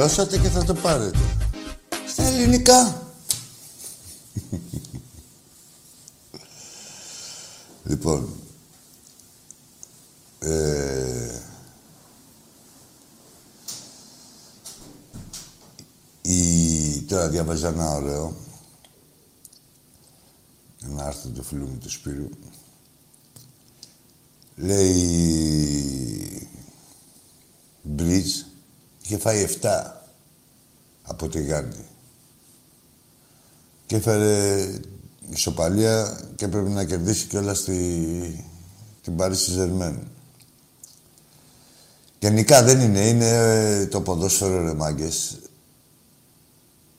πληρώσατε 0.00 0.38
και 0.38 0.48
θα 0.48 0.64
το 0.64 0.74
πάρετε. 0.74 1.18
Στα 2.08 2.22
ελληνικά. 2.22 3.02
λοιπόν, 7.84 8.28
ε, 10.38 11.40
η, 16.22 17.02
τώρα 17.02 17.28
διαβάζα 17.28 17.68
ένα 17.68 17.90
ωραίο, 17.90 18.36
ένα 20.84 21.04
άρθρο 21.04 21.30
του 21.30 21.42
φίλου 21.42 21.66
μου 21.66 21.78
του 21.78 21.90
Σπύρου. 21.90 22.28
Λέει, 24.56 24.88
Μπριτζ 27.82 28.40
είχε 29.09 29.09
φάει 29.20 29.46
7 29.62 29.68
από 31.02 31.28
τη 31.28 31.42
Γάντι. 31.42 31.86
Και 33.86 33.96
έφερε 33.96 34.66
ισοπαλία 35.30 36.20
και 36.36 36.48
πρέπει 36.48 36.70
να 36.70 36.84
κερδίσει 36.84 37.26
κιόλας 37.26 37.58
στη, 37.58 38.44
την 39.02 39.16
Παρίσι 39.16 39.50
Ζερμέν. 39.50 39.98
Γενικά 42.18 42.62
δεν 42.62 42.80
είναι, 42.80 43.08
είναι 43.08 43.28
ε, 43.28 43.86
το 43.86 44.00
ποδόσφαιρο 44.00 44.64
ρε 44.64 44.74
μάγκες. 44.74 45.38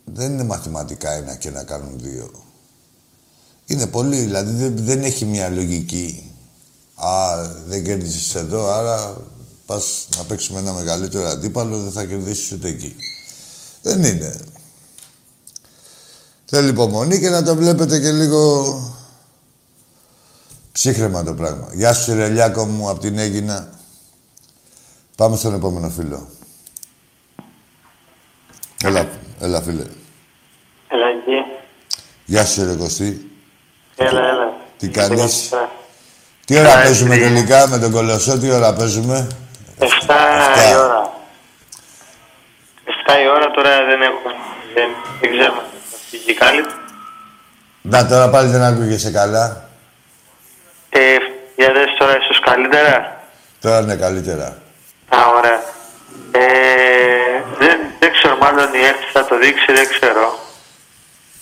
Δεν 0.06 0.32
είναι 0.32 0.44
μαθηματικά 0.44 1.12
ένα 1.12 1.36
και 1.36 1.50
να 1.50 1.64
κάνουν 1.64 2.00
δύο. 2.00 2.32
Είναι 3.66 3.88
πολύ, 3.88 4.20
δηλαδή 4.20 4.52
δεν, 4.54 4.78
δεν 4.78 5.04
έχει 5.04 5.26
μια 5.26 5.50
λογική. 5.50 6.32
Α, 6.96 7.48
δεν 7.66 7.84
κέρδισες 7.84 8.36
εδώ, 8.36 8.68
άρα 8.72 9.18
πας 9.66 10.08
να 10.18 10.24
παίξουμε 10.24 10.60
ένα 10.60 10.74
μεγαλύτερο 10.74 11.28
αντίπαλο, 11.28 11.80
δεν 11.80 11.92
θα 11.92 12.06
κερδίσεις 12.06 12.52
ούτε 12.52 12.68
εκεί. 12.68 12.96
Δεν 13.82 14.04
είναι. 14.04 14.40
Θέλει 16.46 16.70
υπομονή 16.70 17.20
και 17.20 17.30
να 17.30 17.44
το 17.44 17.56
βλέπετε 17.56 18.00
και 18.00 18.12
λίγο 18.12 18.76
ψύχρεμα 20.72 21.24
το 21.24 21.34
πράγμα. 21.34 21.70
Γεια 21.74 21.94
σου, 21.94 22.14
Ρελιάκο 22.14 22.66
μου, 22.66 22.90
από 22.90 23.00
την 23.00 23.18
Έγινα. 23.18 23.70
Πάμε 25.16 25.38
στον 25.38 25.54
επόμενο 25.54 25.90
φίλο. 25.90 26.30
Έλα, 28.84 29.10
έλα 29.40 29.62
φίλε. 29.62 29.86
Έλα 30.88 31.08
εκεί. 31.08 31.62
Γεια 32.26 32.46
σου, 32.46 32.66
ρε 32.66 32.76
Κωστή. 32.76 33.32
Έλα, 33.96 34.28
έλα. 34.28 34.54
Τι 34.78 34.90
κάνεις; 34.90 35.50
Τι 36.46 36.60
ώρα 36.60 36.74
παίζουμε 36.74 37.18
τελικά 37.18 37.68
με 37.68 37.80
τον 37.80 37.92
Κολοσσό, 37.92 38.40
τι 38.40 38.52
ώρα 38.52 38.74
παίζουμε; 38.74 39.28
7 39.82 39.86
η 40.72 40.76
ώρα. 40.76 41.14
7 42.86 43.24
η 43.24 43.28
ώρα 43.36 43.52
τώρα 43.52 43.70
δεν 43.86 44.02
έχω. 44.02 44.28
Δεν, 44.74 44.90
δεν 45.22 45.30
ξέρω. 45.32 45.64
Φύγει 46.10 46.34
κάλλη. 46.34 46.66
Να, 47.82 48.08
τώρα 48.08 48.30
πάλι 48.30 48.50
δεν 48.50 48.62
ακούγεσαι 48.64 49.12
καλά. 49.12 49.70
Ε, 50.90 51.00
για 51.56 51.72
δες 51.74 51.96
τώρα 52.00 52.18
ίσως 52.18 52.40
καλύτερα; 52.40 53.22
Τώρα 53.62 53.80
είναι 53.80 53.96
καλύτερα. 53.96 54.46
Α, 55.10 55.18
ωραία. 55.38 55.60
Ε, 56.32 56.42
δεν, 57.60 57.80
δεν 58.00 58.12
ξέρω, 58.12 58.38
μάλλον 58.38 58.74
η 58.74 58.86
ΕΡΤ 58.86 59.02
θα 59.14 59.26
το 59.26 59.38
δείξει, 59.38 59.72
δεν 59.74 59.88
ξέρω. 59.90 60.40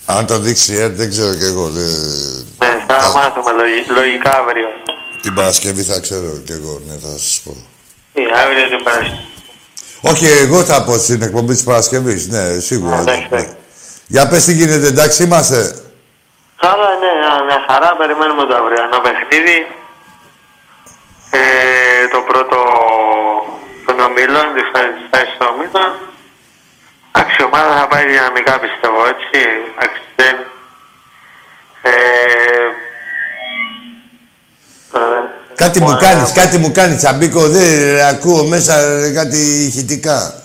Αν 0.06 0.26
το 0.26 0.38
δείξει 0.38 0.72
η 0.72 0.80
ΕΡΤ, 0.80 0.94
δεν 0.96 1.10
ξέρω 1.10 1.34
κι 1.34 1.44
εγώ. 1.44 1.68
Δεν... 1.68 1.84
Ναι, 2.58 2.84
θα 2.86 3.10
μάθουμε 3.14 3.52
λογι- 3.52 3.90
λογικά 3.90 4.38
αύριο. 4.38 4.68
Την 5.22 5.34
Παρασκευή 5.34 5.82
θα 5.82 6.00
ξέρω 6.00 6.36
κι 6.44 6.52
εγώ, 6.52 6.80
ναι, 6.86 6.94
θα 6.98 7.08
σας 7.18 7.40
πω. 7.44 7.56
Ε, 8.24 8.40
αύριο 8.40 8.76
την 8.76 8.84
Παρασκευή. 8.84 9.28
Όχι, 10.00 10.26
εγώ 10.26 10.64
θα 10.64 10.84
πω 10.84 10.98
στην 10.98 11.22
εκπομπή 11.22 11.52
της 11.52 11.64
Παρασκευής, 11.64 12.28
ναι, 12.28 12.58
σίγουρα. 12.58 13.02
Ναι. 13.02 13.26
Για 14.06 14.28
πες 14.28 14.44
τι 14.44 14.52
γίνεται, 14.52 14.86
εντάξει 14.86 15.22
είμαστε. 15.22 15.74
Καλά, 16.56 16.90
ναι, 17.00 17.12
ναι, 17.20 17.44
μια 17.44 17.64
χαρά. 17.68 17.96
Περιμένουμε 17.96 18.44
το 18.46 18.54
αυριανό 18.56 18.98
παιχνίδι. 18.98 19.66
Ε, 21.30 22.08
το 22.12 22.20
πρώτο 22.20 22.56
των 23.86 24.00
ομίλων, 24.00 24.46
τη 24.54 24.62
φάση 25.10 25.32
των 25.38 25.48
ομίλων. 25.48 25.90
Εντάξει, 27.12 27.36
η 27.40 27.44
ομάδα 27.44 27.78
θα 27.78 27.86
πάει 27.88 28.06
δυναμικά 28.06 28.58
πιστεύω, 28.60 29.00
έτσι. 29.12 29.38
Εντάξει, 29.70 30.00
δεν... 30.16 30.36
Ε, 31.82 32.00
Κάτι 35.60 35.80
μου 35.82 35.96
κάνεις, 36.00 36.32
κάτι 36.32 36.58
μου 36.58 36.72
κάνεις, 36.72 36.96
Τσαμπίκο, 36.96 37.48
δεν 37.48 38.00
ακούω 38.00 38.44
μέσα 38.44 38.78
ε, 38.78 39.10
κάτι 39.10 39.36
ηχητικά. 39.38 40.42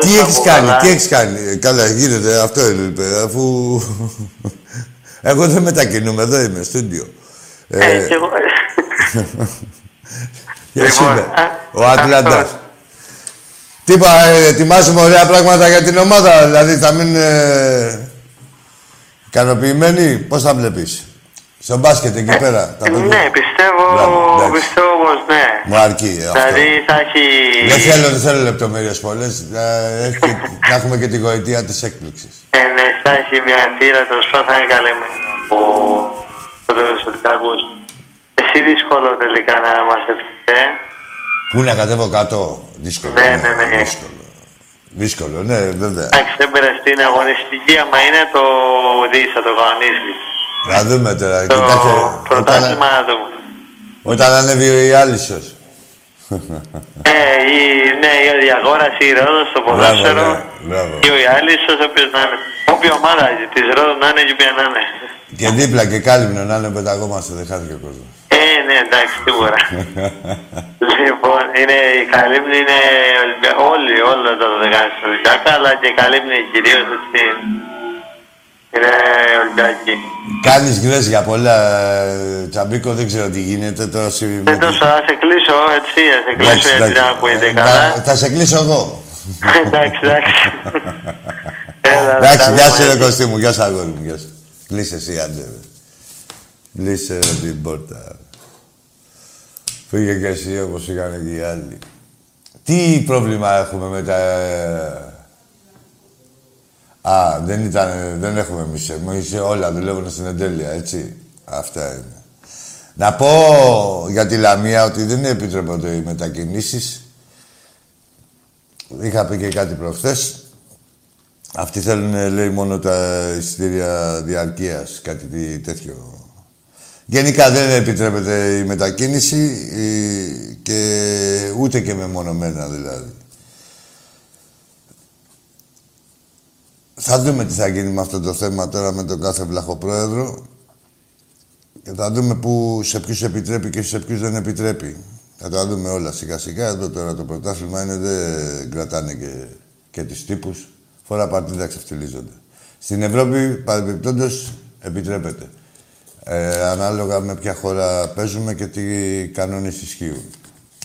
Τι 0.00 0.18
έχεις 0.18 0.40
κάνει, 0.44 0.68
τι 0.80 0.88
έχεις 0.88 1.08
κάνει; 1.08 1.38
Ε, 1.48 1.56
Καλά, 1.56 1.86
γίνεται, 1.86 2.40
αυτό 2.40 2.60
έλειπε, 2.60 3.22
αφού... 3.24 3.80
Εγώ 5.30 5.46
δεν 5.48 5.62
μετακινούμαι, 5.62 6.22
εδώ 6.22 6.40
είμαι, 6.40 6.62
στούντιο. 6.62 7.12
ε, 7.68 8.04
κι 8.06 8.12
εγώ... 8.12 8.28
Ποιος 10.72 10.98
Λοιπόν, 10.98 11.12
είναι, 11.12 11.20
α, 11.20 11.50
ο 11.72 11.84
Ατλαντάς. 11.84 12.56
Τι 13.84 13.92
είπα, 13.92 14.24
ε, 14.24 14.46
ετοιμάζουμε 14.46 15.00
ωραία 15.00 15.26
πράγματα 15.26 15.68
για 15.68 15.82
την 15.82 15.96
ομάδα, 15.96 16.44
δηλαδή 16.44 16.76
θα 16.76 16.92
μείνουν 16.92 17.16
ε, 17.16 18.08
ικανοποιημένοι. 19.26 20.16
Πώς 20.16 20.42
θα 20.42 20.54
βλέπεις; 20.54 21.07
Στο 21.60 21.76
μπάσκετ 21.76 22.16
εκεί 22.16 22.38
πέρα. 22.38 22.76
τα 22.78 22.84
παιδιά. 22.84 23.04
ναι, 23.14 23.22
πιστεύω, 23.38 23.82
Μπράβο, 23.94 24.34
εντάξει. 24.36 24.52
πιστεύω 24.60 24.92
πως 25.04 25.18
ναι. 25.28 25.44
Μου 25.64 25.76
αρκεί 25.76 26.12
ε, 26.22 26.26
αυτό. 26.26 26.38
Δηλαδή 26.40 26.84
θα 26.86 26.94
έχει... 27.04 27.22
Δεν 27.72 27.80
θέλω, 27.88 28.08
δεν 28.14 28.20
θέλω 28.26 28.42
λεπτομέρειες 28.42 29.00
πολλές. 29.00 29.32
Να, 29.50 29.64
έχει 30.06 30.18
και- 30.18 30.36
να 30.68 30.74
έχουμε 30.74 30.96
και 30.96 31.08
την 31.12 31.20
γοητεία 31.22 31.64
της 31.64 31.82
έκπληξης. 31.82 32.32
Ε, 32.50 32.58
ναι, 32.76 32.86
θα 33.02 33.10
έχει 33.20 33.36
μια 33.48 33.60
θύρα, 33.78 34.06
τέλος 34.10 34.26
πάντων 34.30 34.46
θα 34.48 34.54
είναι 34.56 34.68
καλή 34.74 34.92
με 35.00 35.06
από 35.50 36.80
τους 36.96 37.04
Ολυμπιακούς. 37.10 37.60
Εσύ 38.40 38.58
δύσκολο 38.70 39.08
τελικά 39.22 39.54
να 39.66 39.72
μας 39.88 40.02
ε. 40.44 40.60
Πού 41.52 41.60
να 41.68 41.74
κατέβω 41.80 42.06
κάτω; 42.16 42.38
Δύσκολο. 42.86 43.12
Ναι, 43.20 43.30
ναι, 43.42 43.50
ναι. 43.58 43.76
Δύσκολο. 43.82 44.16
Δύσκολο, 45.02 45.38
ναι, 45.50 45.58
βέβαια. 45.84 46.08
Εντάξει, 46.12 46.34
δεν 46.40 46.48
πειράζει 46.52 46.80
την 46.88 46.98
αγωνιστική, 47.08 47.74
άμα 47.82 47.98
είναι 48.06 48.22
το 48.36 48.42
δεις, 49.12 49.28
θα 49.34 49.40
το 49.46 49.52
κανονίσεις. 49.58 50.18
Να 50.74 50.82
δούμε 50.88 51.14
τώρα. 51.14 51.46
Το 51.46 51.54
Κοιτάξτε, 51.54 51.88
όταν, 51.88 52.24
πρωτάθλημα 52.28 52.88
να 52.96 53.02
δούμε. 53.08 53.26
όταν 54.12 54.30
ανέβει 54.40 54.66
η 54.88 54.92
Άλυσος. 55.02 55.44
Ε, 57.02 57.18
η, 57.56 57.60
ναι, 58.02 58.12
η 58.46 58.50
αγόραση 58.58 59.02
η 59.10 59.12
Ρόδος 59.18 59.46
στο 59.52 59.60
Μπράβο, 59.60 59.76
ποδόσφαιρο 59.78 60.26
ναι, 60.32 60.40
μπράβο. 60.68 60.94
και 61.04 61.10
ο 61.16 61.18
Ιάλισσος, 61.24 61.78
όποιος 61.88 62.08
να 62.14 62.20
είναι. 62.24 62.38
Όποια 62.74 62.92
ομάδα 63.00 63.24
της 63.54 63.64
Ρόδου 63.76 63.94
να 64.02 64.06
είναι 64.10 64.22
και 64.26 64.34
όποια 64.36 64.50
να 64.58 64.64
είναι. 64.68 64.82
Και 65.40 65.48
δίπλα 65.58 65.82
και 65.90 65.98
κάλυμνο 66.08 66.42
να 66.50 66.56
είναι 66.58 66.70
πεταγόμαστε, 66.76 67.30
δεν 67.38 67.46
χάθηκε 67.50 67.74
ο 67.78 67.80
κόσμος. 67.86 68.08
Ε, 68.40 68.42
ναι, 68.66 68.76
εντάξει, 68.86 69.14
σίγουρα. 69.24 69.58
λοιπόν, 71.04 71.42
είναι, 71.60 71.78
η 72.02 72.04
Καλύμνη 72.14 72.56
είναι 72.62 72.78
Ολυμπια... 73.22 73.52
όλοι, 73.72 73.94
όλα 74.12 74.30
τα 74.40 74.46
δεκάνες 74.62 74.96
Ολυμπιακά, 75.08 75.50
αλλά 75.58 75.70
και 75.80 75.88
η 75.92 75.94
Καλύμνη 76.00 76.38
κυρίως 76.52 76.86
έτσι 76.96 77.22
είναι 78.74 78.90
Ολυμπιακή. 79.42 79.94
Κάνεις 80.42 80.80
γκρες 80.80 81.06
για 81.08 81.22
πολλά, 81.22 81.56
ε, 82.02 82.46
Τσαμπίκο, 82.50 82.92
δεν 82.94 83.06
ξέρω 83.06 83.28
τι 83.30 83.40
γίνεται 83.40 83.86
τώρα. 83.86 84.10
συ- 84.10 84.42
Δεν 84.44 84.58
τόσο, 84.60 84.78
θα 84.84 85.02
σε 85.06 85.14
κλείσω, 85.22 85.54
έτσι, 85.78 86.00
θα 86.14 86.30
σε 86.30 86.36
κλείσω 86.52 86.76
γιατί 86.76 86.92
δεν 86.92 87.04
ακούγεται 87.04 87.46
Ε, 87.46 87.52
καλά. 87.52 87.88
να- 87.96 88.02
Θα 88.02 88.16
σε 88.16 88.28
κλείσω 88.28 88.56
εγώ. 88.58 89.02
εντάξει, 89.66 90.00
εντάξει. 90.02 90.32
Έλα, 92.00 92.16
Εντάξει, 92.16 92.38
τα 92.38 92.44
γεια 92.54 92.64
λέμε 92.64 92.76
σου 92.76 92.82
ρε 92.82 92.88
έτσι. 92.88 92.98
Κωστή 92.98 93.24
μου, 93.26 93.38
γεια 93.38 93.52
σου 93.52 93.62
αγόρι 93.62 93.86
μου, 93.86 94.02
γεια 94.04 94.16
σου. 94.18 94.28
Κλείσε 94.68 94.94
εσύ, 94.94 95.18
άντε. 95.18 95.40
ρε. 95.40 96.82
Κλείσε 96.82 97.14
ρε, 97.14 97.30
την 97.42 97.62
πόρτα. 97.62 98.16
Φύγε 99.90 100.14
και 100.14 100.26
εσύ 100.26 100.60
όπως 100.60 100.88
είχαν 100.88 101.22
και 101.26 101.34
οι 101.36 101.40
άλλοι. 101.42 101.78
Τι 102.64 103.02
πρόβλημα 103.06 103.56
έχουμε 103.58 103.86
με 103.88 104.02
τα... 104.02 104.18
Α, 107.00 107.40
δεν 107.44 107.64
ήταν, 107.64 108.16
δεν 108.20 108.36
έχουμε 108.36 108.60
εμείς. 108.62 108.88
Εμείς 108.88 109.32
όλα 109.32 109.72
δουλεύουν 109.72 110.10
στην 110.10 110.26
εντέλεια, 110.26 110.70
έτσι. 110.70 111.16
Αυτά 111.44 111.92
είναι. 111.92 112.04
Να 112.94 113.14
πω 113.14 113.30
για 114.10 114.26
τη 114.26 114.36
Λαμία 114.36 114.84
ότι 114.84 115.02
δεν 115.04 115.24
επιτρέπονται 115.24 115.90
οι 115.90 116.00
μετακινήσεις. 116.00 117.02
Είχα 119.00 119.26
πει 119.26 119.36
και 119.38 119.48
κάτι 119.48 119.74
προχθές. 119.74 120.42
Αυτοί 121.54 121.80
θέλουν, 121.80 122.32
λέει, 122.32 122.48
μόνο 122.48 122.78
τα 122.78 123.26
εισιτήρια 123.38 124.22
διαρκείας, 124.24 125.00
κάτι 125.02 125.24
τι- 125.24 125.58
τέτοιο. 125.58 126.12
Γενικά 127.06 127.50
δεν 127.50 127.70
επιτρέπεται 127.70 128.56
η 128.56 128.64
μετακίνηση 128.64 129.68
ε, 129.72 130.54
και 130.62 131.52
ούτε 131.58 131.80
και 131.80 131.94
μεμονωμένα 131.94 132.66
δηλαδή. 132.68 133.12
Θα 137.00 137.22
δούμε 137.22 137.44
τι 137.44 137.52
θα 137.52 137.66
γίνει 137.66 137.90
με 137.90 138.00
αυτό 138.00 138.20
το 138.20 138.32
θέμα 138.32 138.68
τώρα 138.68 138.92
με 138.92 139.04
τον 139.04 139.20
κάθε 139.20 139.44
βλαχοπρόεδρο 139.44 140.46
και 141.82 141.92
θα 141.92 142.10
δούμε 142.10 142.34
που, 142.34 142.80
σε 142.84 143.00
ποιους 143.00 143.22
επιτρέπει 143.22 143.70
και 143.70 143.82
σε 143.82 143.98
ποιους 143.98 144.20
δεν 144.20 144.34
επιτρέπει. 144.34 144.96
Θα 145.36 145.48
τα 145.48 145.66
δούμε 145.66 145.88
όλα 145.88 146.12
σιγά 146.12 146.38
σιγά. 146.38 146.66
Εδώ 146.68 146.88
τώρα 146.90 147.14
το 147.14 147.24
πρωτάθλημα 147.24 147.82
είναι, 147.82 147.96
δεν 147.96 148.70
κρατάνε 148.70 149.14
και, 149.14 149.46
και 149.90 150.02
τις 150.02 150.24
τύπους. 150.24 150.68
Φορά 151.02 151.28
παρτίδα 151.28 151.66
ξεφτυλίζονται. 151.66 152.32
Στην 152.78 153.02
Ευρώπη, 153.02 153.54
παρεμπιπτόντως, 153.64 154.52
επιτρέπεται. 154.80 155.46
Ε, 156.24 156.62
ανάλογα 156.62 157.20
με 157.20 157.34
ποια 157.34 157.54
χώρα 157.54 158.08
παίζουμε 158.08 158.54
και 158.54 158.66
τι 158.66 158.82
κανόνες 159.28 159.82
ισχύουν. 159.82 160.24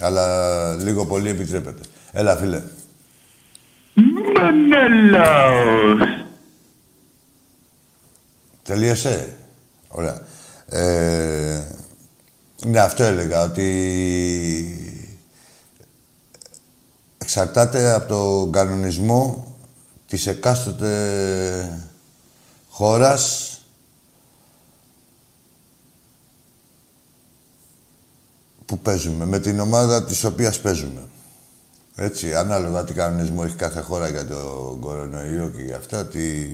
Αλλά 0.01 0.75
λίγο 0.75 1.05
πολύ 1.05 1.29
επιτρέπεται. 1.29 1.81
Έλα, 2.11 2.35
φίλε. 2.35 2.61
Μανέλαος. 4.35 6.25
Τελείωσε. 8.63 9.37
Ωραία. 9.87 10.21
Ε, 10.69 11.67
ναι, 12.65 12.79
αυτό 12.79 13.03
έλεγα, 13.03 13.41
ότι 13.41 13.67
εξαρτάται 17.17 17.93
από 17.93 18.07
τον 18.07 18.51
κανονισμό 18.51 19.47
της 20.07 20.27
εκάστοτε 20.27 21.87
χώρας 22.69 23.47
που 28.65 28.79
παίζουμε, 28.79 29.25
με 29.25 29.39
την 29.39 29.59
ομάδα 29.59 30.03
της 30.05 30.23
οποίας 30.23 30.59
παίζουμε. 30.59 31.01
Έτσι, 31.95 32.35
ανάλογα 32.35 32.83
τι 32.83 32.93
κανονισμό 32.93 33.41
έχει 33.45 33.55
κάθε 33.55 33.81
χώρα 33.81 34.09
για 34.09 34.27
το 34.27 34.77
κορονοϊό 34.81 35.51
και 35.55 35.61
για 35.61 35.75
αυτά, 35.75 36.07
τι 36.07 36.47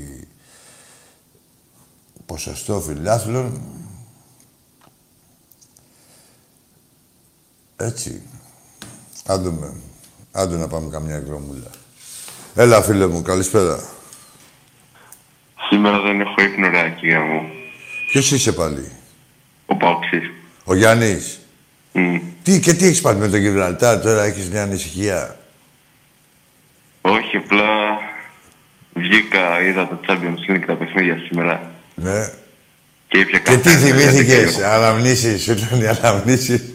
ποσοστό 2.25 2.81
φιλάθλων. 2.81 3.61
Έτσι. 7.75 8.21
Άντε 9.25 9.51
Άντε 10.31 10.57
να 10.57 10.67
πάμε 10.67 10.89
καμιά 10.89 11.15
εκδρομούλα. 11.15 11.69
Έλα, 12.55 12.81
φίλε 12.81 13.07
μου, 13.07 13.21
καλησπέρα. 13.21 13.79
Σήμερα 15.69 16.01
δεν 16.01 16.21
έχω 16.21 16.41
ύπνο, 16.41 16.69
ρε, 16.69 16.95
κυρία 16.99 17.19
μου. 17.19 17.41
Ποιος 18.11 18.31
είσαι 18.31 18.51
πάλι; 18.51 18.91
Ο 19.65 19.75
Παοξής. 19.75 20.31
Ο 20.63 20.75
Γιάννης. 20.75 21.38
Mm. 21.99 22.21
Τι, 22.43 22.59
και 22.59 22.73
τι 22.73 22.85
έχεις 22.85 23.01
πάθει 23.01 23.19
με 23.19 23.27
τον 23.27 23.39
Γιβραλτάρ, 23.39 24.01
τώρα 24.01 24.23
έχεις 24.23 24.49
μια 24.49 24.63
ανησυχία; 24.63 25.37
Όχι, 27.01 27.37
απλά 27.37 27.65
βγήκα, 28.93 29.61
είδα 29.61 29.87
το 29.87 29.99
Champions 30.07 30.51
League 30.51 30.63
τα 30.65 30.73
παιχνίδια 30.73 31.17
σήμερα. 31.27 31.71
Ναι. 31.95 32.31
Και 33.07 33.17
ήπια 33.17 33.39
Και 33.39 33.57
τι 33.57 33.69
θυμήθηκες, 33.69 34.57
αναμνήσεις, 34.57 35.43
σου 35.43 35.51
ήταν 35.51 35.81
οι 35.81 35.87
αναμνήσεις. 35.87 36.61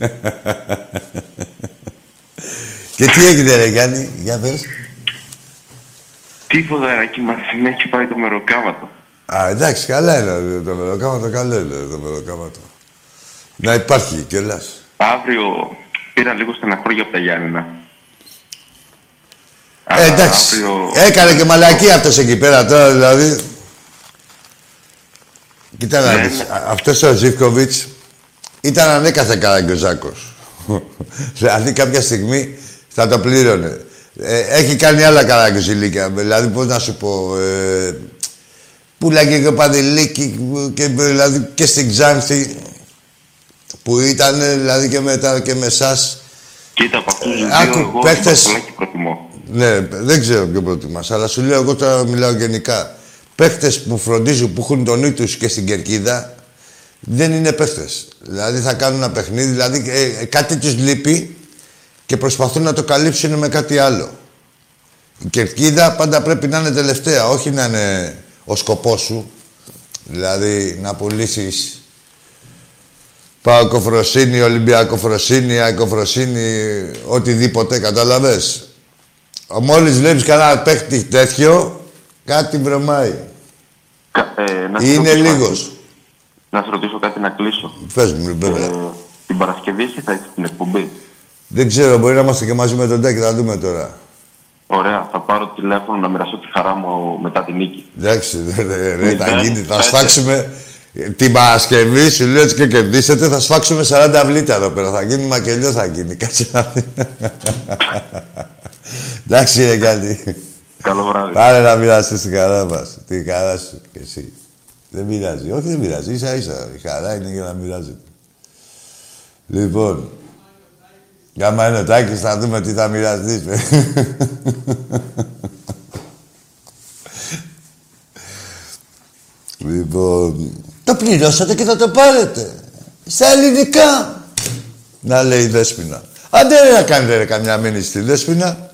και 2.97 3.05
τι 3.05 3.27
έγινε 3.27 3.57
ρε 3.57 3.67
Γιάννη, 3.67 4.11
για 4.23 4.39
πες. 4.39 4.65
Τίποτα, 6.47 6.95
ρε, 6.95 7.03
εκεί 7.03 7.21
μας 7.21 7.37
έχει 7.65 7.89
πάει 7.89 8.07
το 8.07 8.17
μεροκάματο. 8.17 8.91
Α, 9.27 9.49
εντάξει, 9.49 9.87
καλά 9.87 10.19
είναι 10.21 10.63
το 10.65 10.75
μεροκάματο, 10.75 11.31
καλό 11.31 11.61
είναι 11.61 11.75
το 11.91 11.99
μεροκάματο. 11.99 12.61
Να 13.57 13.75
υπάρχει 13.75 14.25
κιόλας. 14.29 14.84
Αύριο 15.13 15.77
πήρα 16.15 16.33
λίγο 16.33 16.53
στεναχώρια 16.55 17.03
από 17.03 17.13
τα 17.13 17.19
Γιάννηνα. 17.19 17.67
Ε, 19.87 20.07
εντάξει. 20.07 20.55
αύριο- 20.55 20.93
Έκανε 20.97 21.35
και 21.35 21.45
μαλακή 21.45 21.91
αυτός 21.91 22.19
εκεί 22.19 22.37
πέρα 22.37 22.67
τώρα, 22.67 22.91
δηλαδή. 22.93 23.39
Κοίτα 25.79 26.01
να 26.01 26.13
Ναι, 26.13 26.27
δεις. 26.29 26.39
ναι. 26.39 26.45
Α- 26.45 26.65
Αυτός 26.69 27.03
ο 27.03 27.13
Ζίβκοβιτς 27.15 27.87
ήταν 28.61 28.89
ανέκαθε 28.89 29.37
καραγκιόζάκος. 29.37 30.33
δηλαδή 31.39 31.73
κάποια 31.73 32.01
στιγμή 32.01 32.59
θα 32.89 33.09
το 33.09 33.19
πλήρωνε. 33.19 33.81
Ε, 34.21 34.39
έχει 34.41 34.77
κάνει 34.77 35.03
άλλα 35.05 35.25
καραγκιόζηλίκια. 35.25 36.09
Δηλαδή, 36.11 36.49
πώς 36.49 36.67
να 36.67 36.79
σου 36.79 36.97
πω... 36.97 37.37
Ε, 37.39 37.95
πουλάγε 38.99 39.39
και 39.41 39.51
παδιλίκι 39.53 40.41
και, 40.75 40.87
δηλαδή, 40.87 41.49
και 41.55 41.67
στην 41.67 41.89
Ξάνθη 41.91 42.57
που 43.85 44.01
ήταν 44.01 44.39
δηλαδή 44.39 44.89
και 44.89 45.01
μετά 45.01 45.41
και 45.41 45.55
με 45.55 45.67
εσάς. 45.67 46.19
Κοίτα, 46.75 46.99
από 46.99 47.11
αυτούς 47.13 47.27
τους 47.31 47.37
δύο, 47.37 47.47
Ε, 47.47 47.51
άκου, 47.63 47.79
εγώ 47.79 47.99
παίχτες- 47.99 48.43
τον 48.43 48.53
Παπαλάκη 48.53 48.73
προτιμώ. 48.77 49.29
Ναι, 49.53 49.81
δεν 49.81 50.21
ξέρω 50.21 50.47
ποιο 50.47 50.63
προτιμάς, 50.63 51.11
αλλά 51.11 51.27
σου 51.27 51.43
λέω 51.43 51.61
εγώ 51.61 51.75
τώρα 51.75 52.05
μιλάω 52.05 52.31
γενικά. 52.33 52.97
Παίχτες 53.35 53.81
που 53.83 53.99
φροντίζουν, 53.99 54.53
που 54.53 54.61
έχουν 54.61 54.85
τον 54.85 55.01
νου 55.01 55.13
τους 55.13 55.37
και 55.37 55.49
στην 55.49 55.67
κερκίδα, 55.67 56.35
δεν 57.01 57.33
είναι 57.33 57.53
παίχτες. 57.53 58.09
Δηλαδή 58.21 58.59
θα 58.61 58.75
κάνουν 58.75 59.03
ένα 59.03 59.11
παιχνίδι, 59.11 59.51
δηλαδή 59.51 59.85
ε, 59.91 60.03
ε, 60.21 60.25
κάτι 60.25 60.57
τους 60.57 60.77
λείπει 60.77 61.37
και 62.07 62.17
προσπαθούν 62.17 62.63
να 62.63 62.73
το 62.73 62.83
καλύψουν 62.83 63.33
με 63.33 63.49
κάτι 63.49 63.79
άλλο. 63.79 64.09
Η 65.25 65.29
κερκίδα 65.31 65.93
πάντα 65.93 66.23
πρέπει 66.23 66.47
να 66.49 66.59
είναι 66.59 66.71
τελευταία, 66.71 67.29
όχι 67.29 67.51
να 67.51 67.65
είναι 67.65 68.17
ο 68.45 68.57
σκοπός 68.57 69.01
σου. 69.01 69.31
Δηλαδή 70.05 70.79
να 70.83 70.95
πουλήσεις 70.95 71.83
Πάω 73.45 73.69
κοφροσύνη, 73.69 74.41
Ολυμπιακό 74.41 74.97
φροσύνη, 74.97 75.57
Αικοφροσύνη, 75.57 76.51
οτιδήποτε, 77.07 77.79
κατάλαβες; 77.79 78.69
Μόλις 79.63 79.99
βλέπεις 79.99 80.25
κανένα 80.25 80.59
παίχτη 80.59 81.03
τέτοιο, 81.05 81.81
κάτι 82.25 82.59
βρωμάει. 82.59 83.15
Κα- 84.11 84.33
ε, 84.37 84.69
να 84.69 84.81
σε 84.81 84.87
Είναι 84.87 84.97
ρωτήσω 85.13 85.17
λίγος. 85.33 85.61
κάτι. 85.63 85.77
Να 86.51 86.63
σε 86.63 86.71
ρωτήσω 86.71 86.99
κάτι 86.99 87.21
να 87.21 87.29
κλείσω. 87.29 87.73
Πες 87.95 88.13
μου, 88.13 88.37
βέβαια. 88.41 88.65
Ε, 88.65 88.71
την 89.27 89.39
Παρασκευή 89.39 89.83
εσύ 89.83 90.01
θα 90.01 90.13
έχεις 90.13 90.27
την 90.35 90.45
εκπομπή. 90.45 90.91
Δεν 91.49 91.69
ξέρω, 91.69 91.99
μπορεί 91.99 92.15
να 92.15 92.21
είμαστε 92.21 92.45
και 92.45 92.55
μαζί 92.55 92.75
με 92.75 92.87
τον 92.87 93.01
Τάκη, 93.03 93.19
θα 93.19 93.35
δούμε 93.35 93.57
τώρα. 93.57 93.99
Ωραία, 94.67 95.09
θα 95.13 95.21
πάρω 95.21 95.47
τηλέφωνο 95.57 95.99
να 95.99 96.09
μοιραστώ 96.09 96.37
τη 96.39 96.47
χαρά 96.55 96.75
μου 96.75 97.19
μετά 97.23 97.45
την 97.45 97.57
νίκη. 97.57 97.85
Εντάξει, 97.99 98.45
ρε, 98.57 98.63
ρε, 98.63 98.95
ρε, 98.95 99.17
θα 99.17 99.25
Μηδέν, 99.25 99.39
γίνει, 99.43 99.65
θα 99.67 99.77
πέντε. 99.91 100.51
Σφάξουμε 100.95 101.15
την 101.17 101.33
Παρασκευή, 101.33 102.11
σου 102.11 102.27
λέω 102.27 102.43
έτσι 102.43 102.55
και 102.55 102.67
κερδίσετε, 102.67 103.29
θα 103.29 103.41
σφάξουμε 103.41 103.85
40 103.89 104.23
βλήτα 104.27 104.55
εδώ 104.55 104.71
πέρα. 104.71 104.91
Θα 104.91 105.03
γίνει 105.03 105.27
μακελιό, 105.27 105.73
θα 105.73 105.85
γίνει. 105.85 106.15
Κάτσε 106.15 106.49
να 106.53 106.73
δει. 106.75 106.85
Εντάξει, 109.27 109.65
ρε 109.65 109.77
κάτι. 109.77 110.37
Καλό 110.83 111.05
βράδυ. 111.05 111.33
Πάρε 111.33 111.61
να 111.61 111.77
μοιραστείς 111.77 112.21
τη 112.21 112.31
χαρά 112.31 112.65
μας. 112.65 112.99
Τη 113.07 113.25
χαρά 113.25 113.59
σου 113.59 113.81
και 113.93 113.99
εσύ. 114.03 114.33
Δεν 114.91 115.05
μοιράζει. 115.05 115.51
Όχι, 115.51 115.69
δεν 115.69 115.79
μοιράζει. 115.79 116.13
Ίσα 116.13 116.35
ίσα. 116.35 116.69
Η 116.77 116.79
χαρά 116.89 117.15
είναι 117.15 117.31
για 117.31 117.43
να 117.43 117.53
μοιράζεται. 117.53 117.99
Λοιπόν, 119.47 120.11
άμα 121.41 121.69
είναι 121.69 121.79
ο 121.79 121.85
Τάκης, 121.85 122.21
θα 122.21 122.39
δούμε 122.39 122.61
τι 122.61 122.73
θα 122.73 122.89
μοιραστείς. 122.89 123.43
λοιπόν, 129.59 130.51
το 130.85 130.95
πληρώσατε 130.95 131.55
και 131.55 131.65
θα 131.65 131.77
το 131.77 131.89
πάρετε. 131.89 132.55
Στα 133.07 133.27
ελληνικά. 133.33 134.23
Να 135.01 135.23
λέει 135.23 135.43
η 135.43 135.47
Δέσποινα. 135.47 136.03
Άντε 136.31 136.61
ρε 136.63 136.73
να 136.73 136.83
κάνετε 136.83 137.17
ρε 137.17 137.25
καμιά 137.25 137.57
μήνυση 137.57 137.89
στη 137.89 138.01
Δέσποινα. 138.01 138.71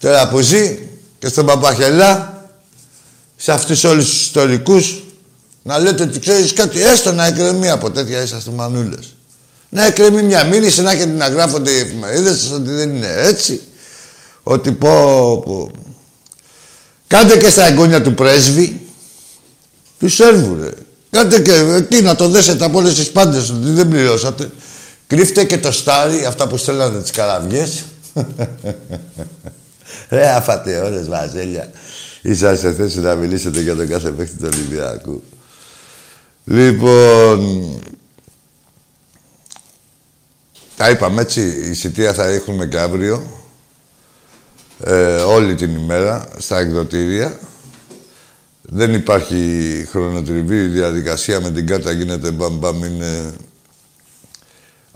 Τώρα 0.00 0.28
που 0.28 0.40
ζει 0.40 0.78
και 1.18 1.28
στον 1.28 1.46
Παπαχελά, 1.46 2.42
σε 3.36 3.52
αυτούς 3.52 3.84
όλους 3.84 4.08
τους 4.08 4.20
ιστορικούς, 4.20 5.02
να 5.62 5.78
λέτε 5.78 6.02
ότι 6.02 6.18
ξέρεις 6.18 6.52
κάτι, 6.52 6.82
έστω 6.82 7.12
να 7.12 7.26
εκκρεμεί 7.26 7.70
από 7.70 7.90
τέτοια 7.90 8.22
είσαστε 8.22 8.50
μανούλες. 8.50 9.16
Να 9.68 9.84
εκκρεμεί 9.84 10.22
μια 10.22 10.44
μήνυση, 10.44 10.82
να 10.82 10.90
έχετε 10.90 11.12
να 11.12 11.28
γράφονται 11.28 11.70
οι 11.70 11.78
εφημερίδες 11.78 12.38
σας 12.40 12.50
ότι 12.50 12.70
δεν 12.70 12.96
είναι 12.96 13.14
έτσι. 13.16 13.60
Ότι 14.42 14.72
πω, 14.72 15.38
πω. 15.44 15.70
Κάντε 17.06 17.36
και 17.36 17.50
στα 17.50 17.66
εγγόνια 17.66 18.02
του 18.02 18.14
πρέσβη, 18.14 18.86
τους 19.98 20.14
Σέρβου, 20.14 20.56
ρε. 20.60 20.70
Κάντε 21.10 21.40
και 21.40 21.52
ε, 21.52 21.82
τι, 21.82 22.02
να 22.02 22.14
το 22.14 22.28
δέσετε 22.28 22.64
από 22.64 22.78
όλες 22.78 22.94
τις 22.94 23.10
πάντες, 23.10 23.50
ότι 23.50 23.70
δεν 23.70 23.88
πληρώσατε. 23.88 24.50
Κρύφτε 25.06 25.44
και 25.44 25.58
το 25.58 25.72
στάρι, 25.72 26.24
αυτά 26.24 26.48
που 26.48 26.56
στέλνατε 26.56 27.00
τις 27.00 27.10
καραβιές. 27.10 27.84
Ρε, 30.08 30.28
άφατε 30.28 30.80
ώρες, 30.80 31.08
Βαζέλια. 31.08 31.70
Είσαστε 32.22 32.68
σε 32.68 32.74
θέση 32.74 33.00
να 33.00 33.14
μιλήσετε 33.14 33.60
για 33.60 33.76
τον 33.76 33.88
κάθε 33.88 34.10
παίκτη 34.10 34.36
του 34.36 34.48
Ολυμπιακού. 34.52 35.22
Λοιπόν, 36.44 37.80
τα 40.76 40.90
είπαμε 40.90 41.20
έτσι, 41.20 41.40
η 41.40 41.70
εισιτήρια 41.70 42.14
θα 42.14 42.26
έχουμε 42.26 42.66
και 42.66 42.78
αύριο. 42.78 43.22
Ε, 44.84 45.16
όλη 45.16 45.54
την 45.54 45.76
ημέρα 45.76 46.28
στα 46.38 46.58
εκδοτήρια. 46.58 47.38
Δεν 48.70 48.94
υπάρχει 48.94 49.84
χρονοτριβή, 49.90 50.56
η 50.56 50.66
διαδικασία 50.66 51.40
με 51.40 51.50
την 51.50 51.66
κάρτα 51.66 51.92
γίνεται 51.92 52.30
μπαμ 52.30 52.58
μπαμ, 52.58 52.84
είναι... 52.84 53.34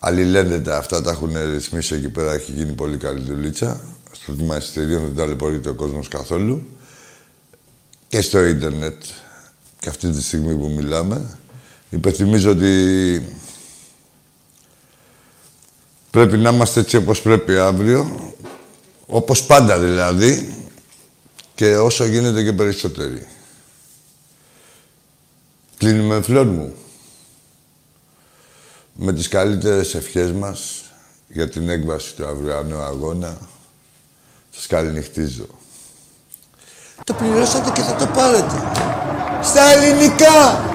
Αλληλένδετα 0.04 0.78
αυτά 0.78 1.02
τα 1.02 1.10
έχουν 1.10 1.32
ρυθμίσει 1.52 1.94
εκεί 1.94 2.08
πέρα, 2.08 2.32
έχει 2.32 2.52
γίνει 2.52 2.72
πολύ 2.72 2.96
καλή 2.96 3.20
δουλίτσα. 3.20 3.80
Στο 4.12 4.32
τμήμα 4.32 4.56
εισιτηρίων 4.56 5.02
δεν 5.02 5.14
ταλαιπωρείται 5.14 5.68
ο 5.68 5.74
κόσμος 5.74 6.08
καθόλου. 6.08 6.66
Και 8.08 8.20
στο 8.20 8.44
ίντερνετ, 8.44 9.02
και 9.78 9.88
αυτή 9.88 10.10
τη 10.10 10.22
στιγμή 10.22 10.54
που 10.54 10.68
μιλάμε. 10.68 11.38
Υπενθυμίζω 11.90 12.50
ότι 12.50 13.22
Πρέπει 16.12 16.36
να 16.36 16.50
είμαστε 16.50 16.80
έτσι 16.80 16.96
όπως 16.96 17.22
πρέπει 17.22 17.58
αύριο. 17.58 18.32
Όπως 19.06 19.42
πάντα 19.42 19.78
δηλαδή. 19.78 20.54
Και 21.54 21.76
όσο 21.76 22.04
γίνεται 22.04 22.42
και 22.42 22.52
περισσότεροι. 22.52 23.26
Κλείνουμε 25.82 26.22
φλόρ 26.22 26.46
μου. 26.46 26.74
Με 28.92 29.12
τις 29.12 29.28
καλύτερες 29.28 29.94
ευχές 29.94 30.32
μας 30.32 30.82
για 31.28 31.48
την 31.48 31.68
έκβαση 31.68 32.14
του 32.14 32.26
αυριανού 32.26 32.78
αγώνα. 32.78 33.38
Σας 34.50 34.66
καληνυχτίζω. 34.66 35.46
Το 37.04 37.14
πληρώσατε 37.14 37.70
και 37.70 37.80
θα 37.80 37.94
το 37.94 38.06
πάρετε. 38.06 38.62
Στα 39.42 39.62
ελληνικά! 39.62 40.72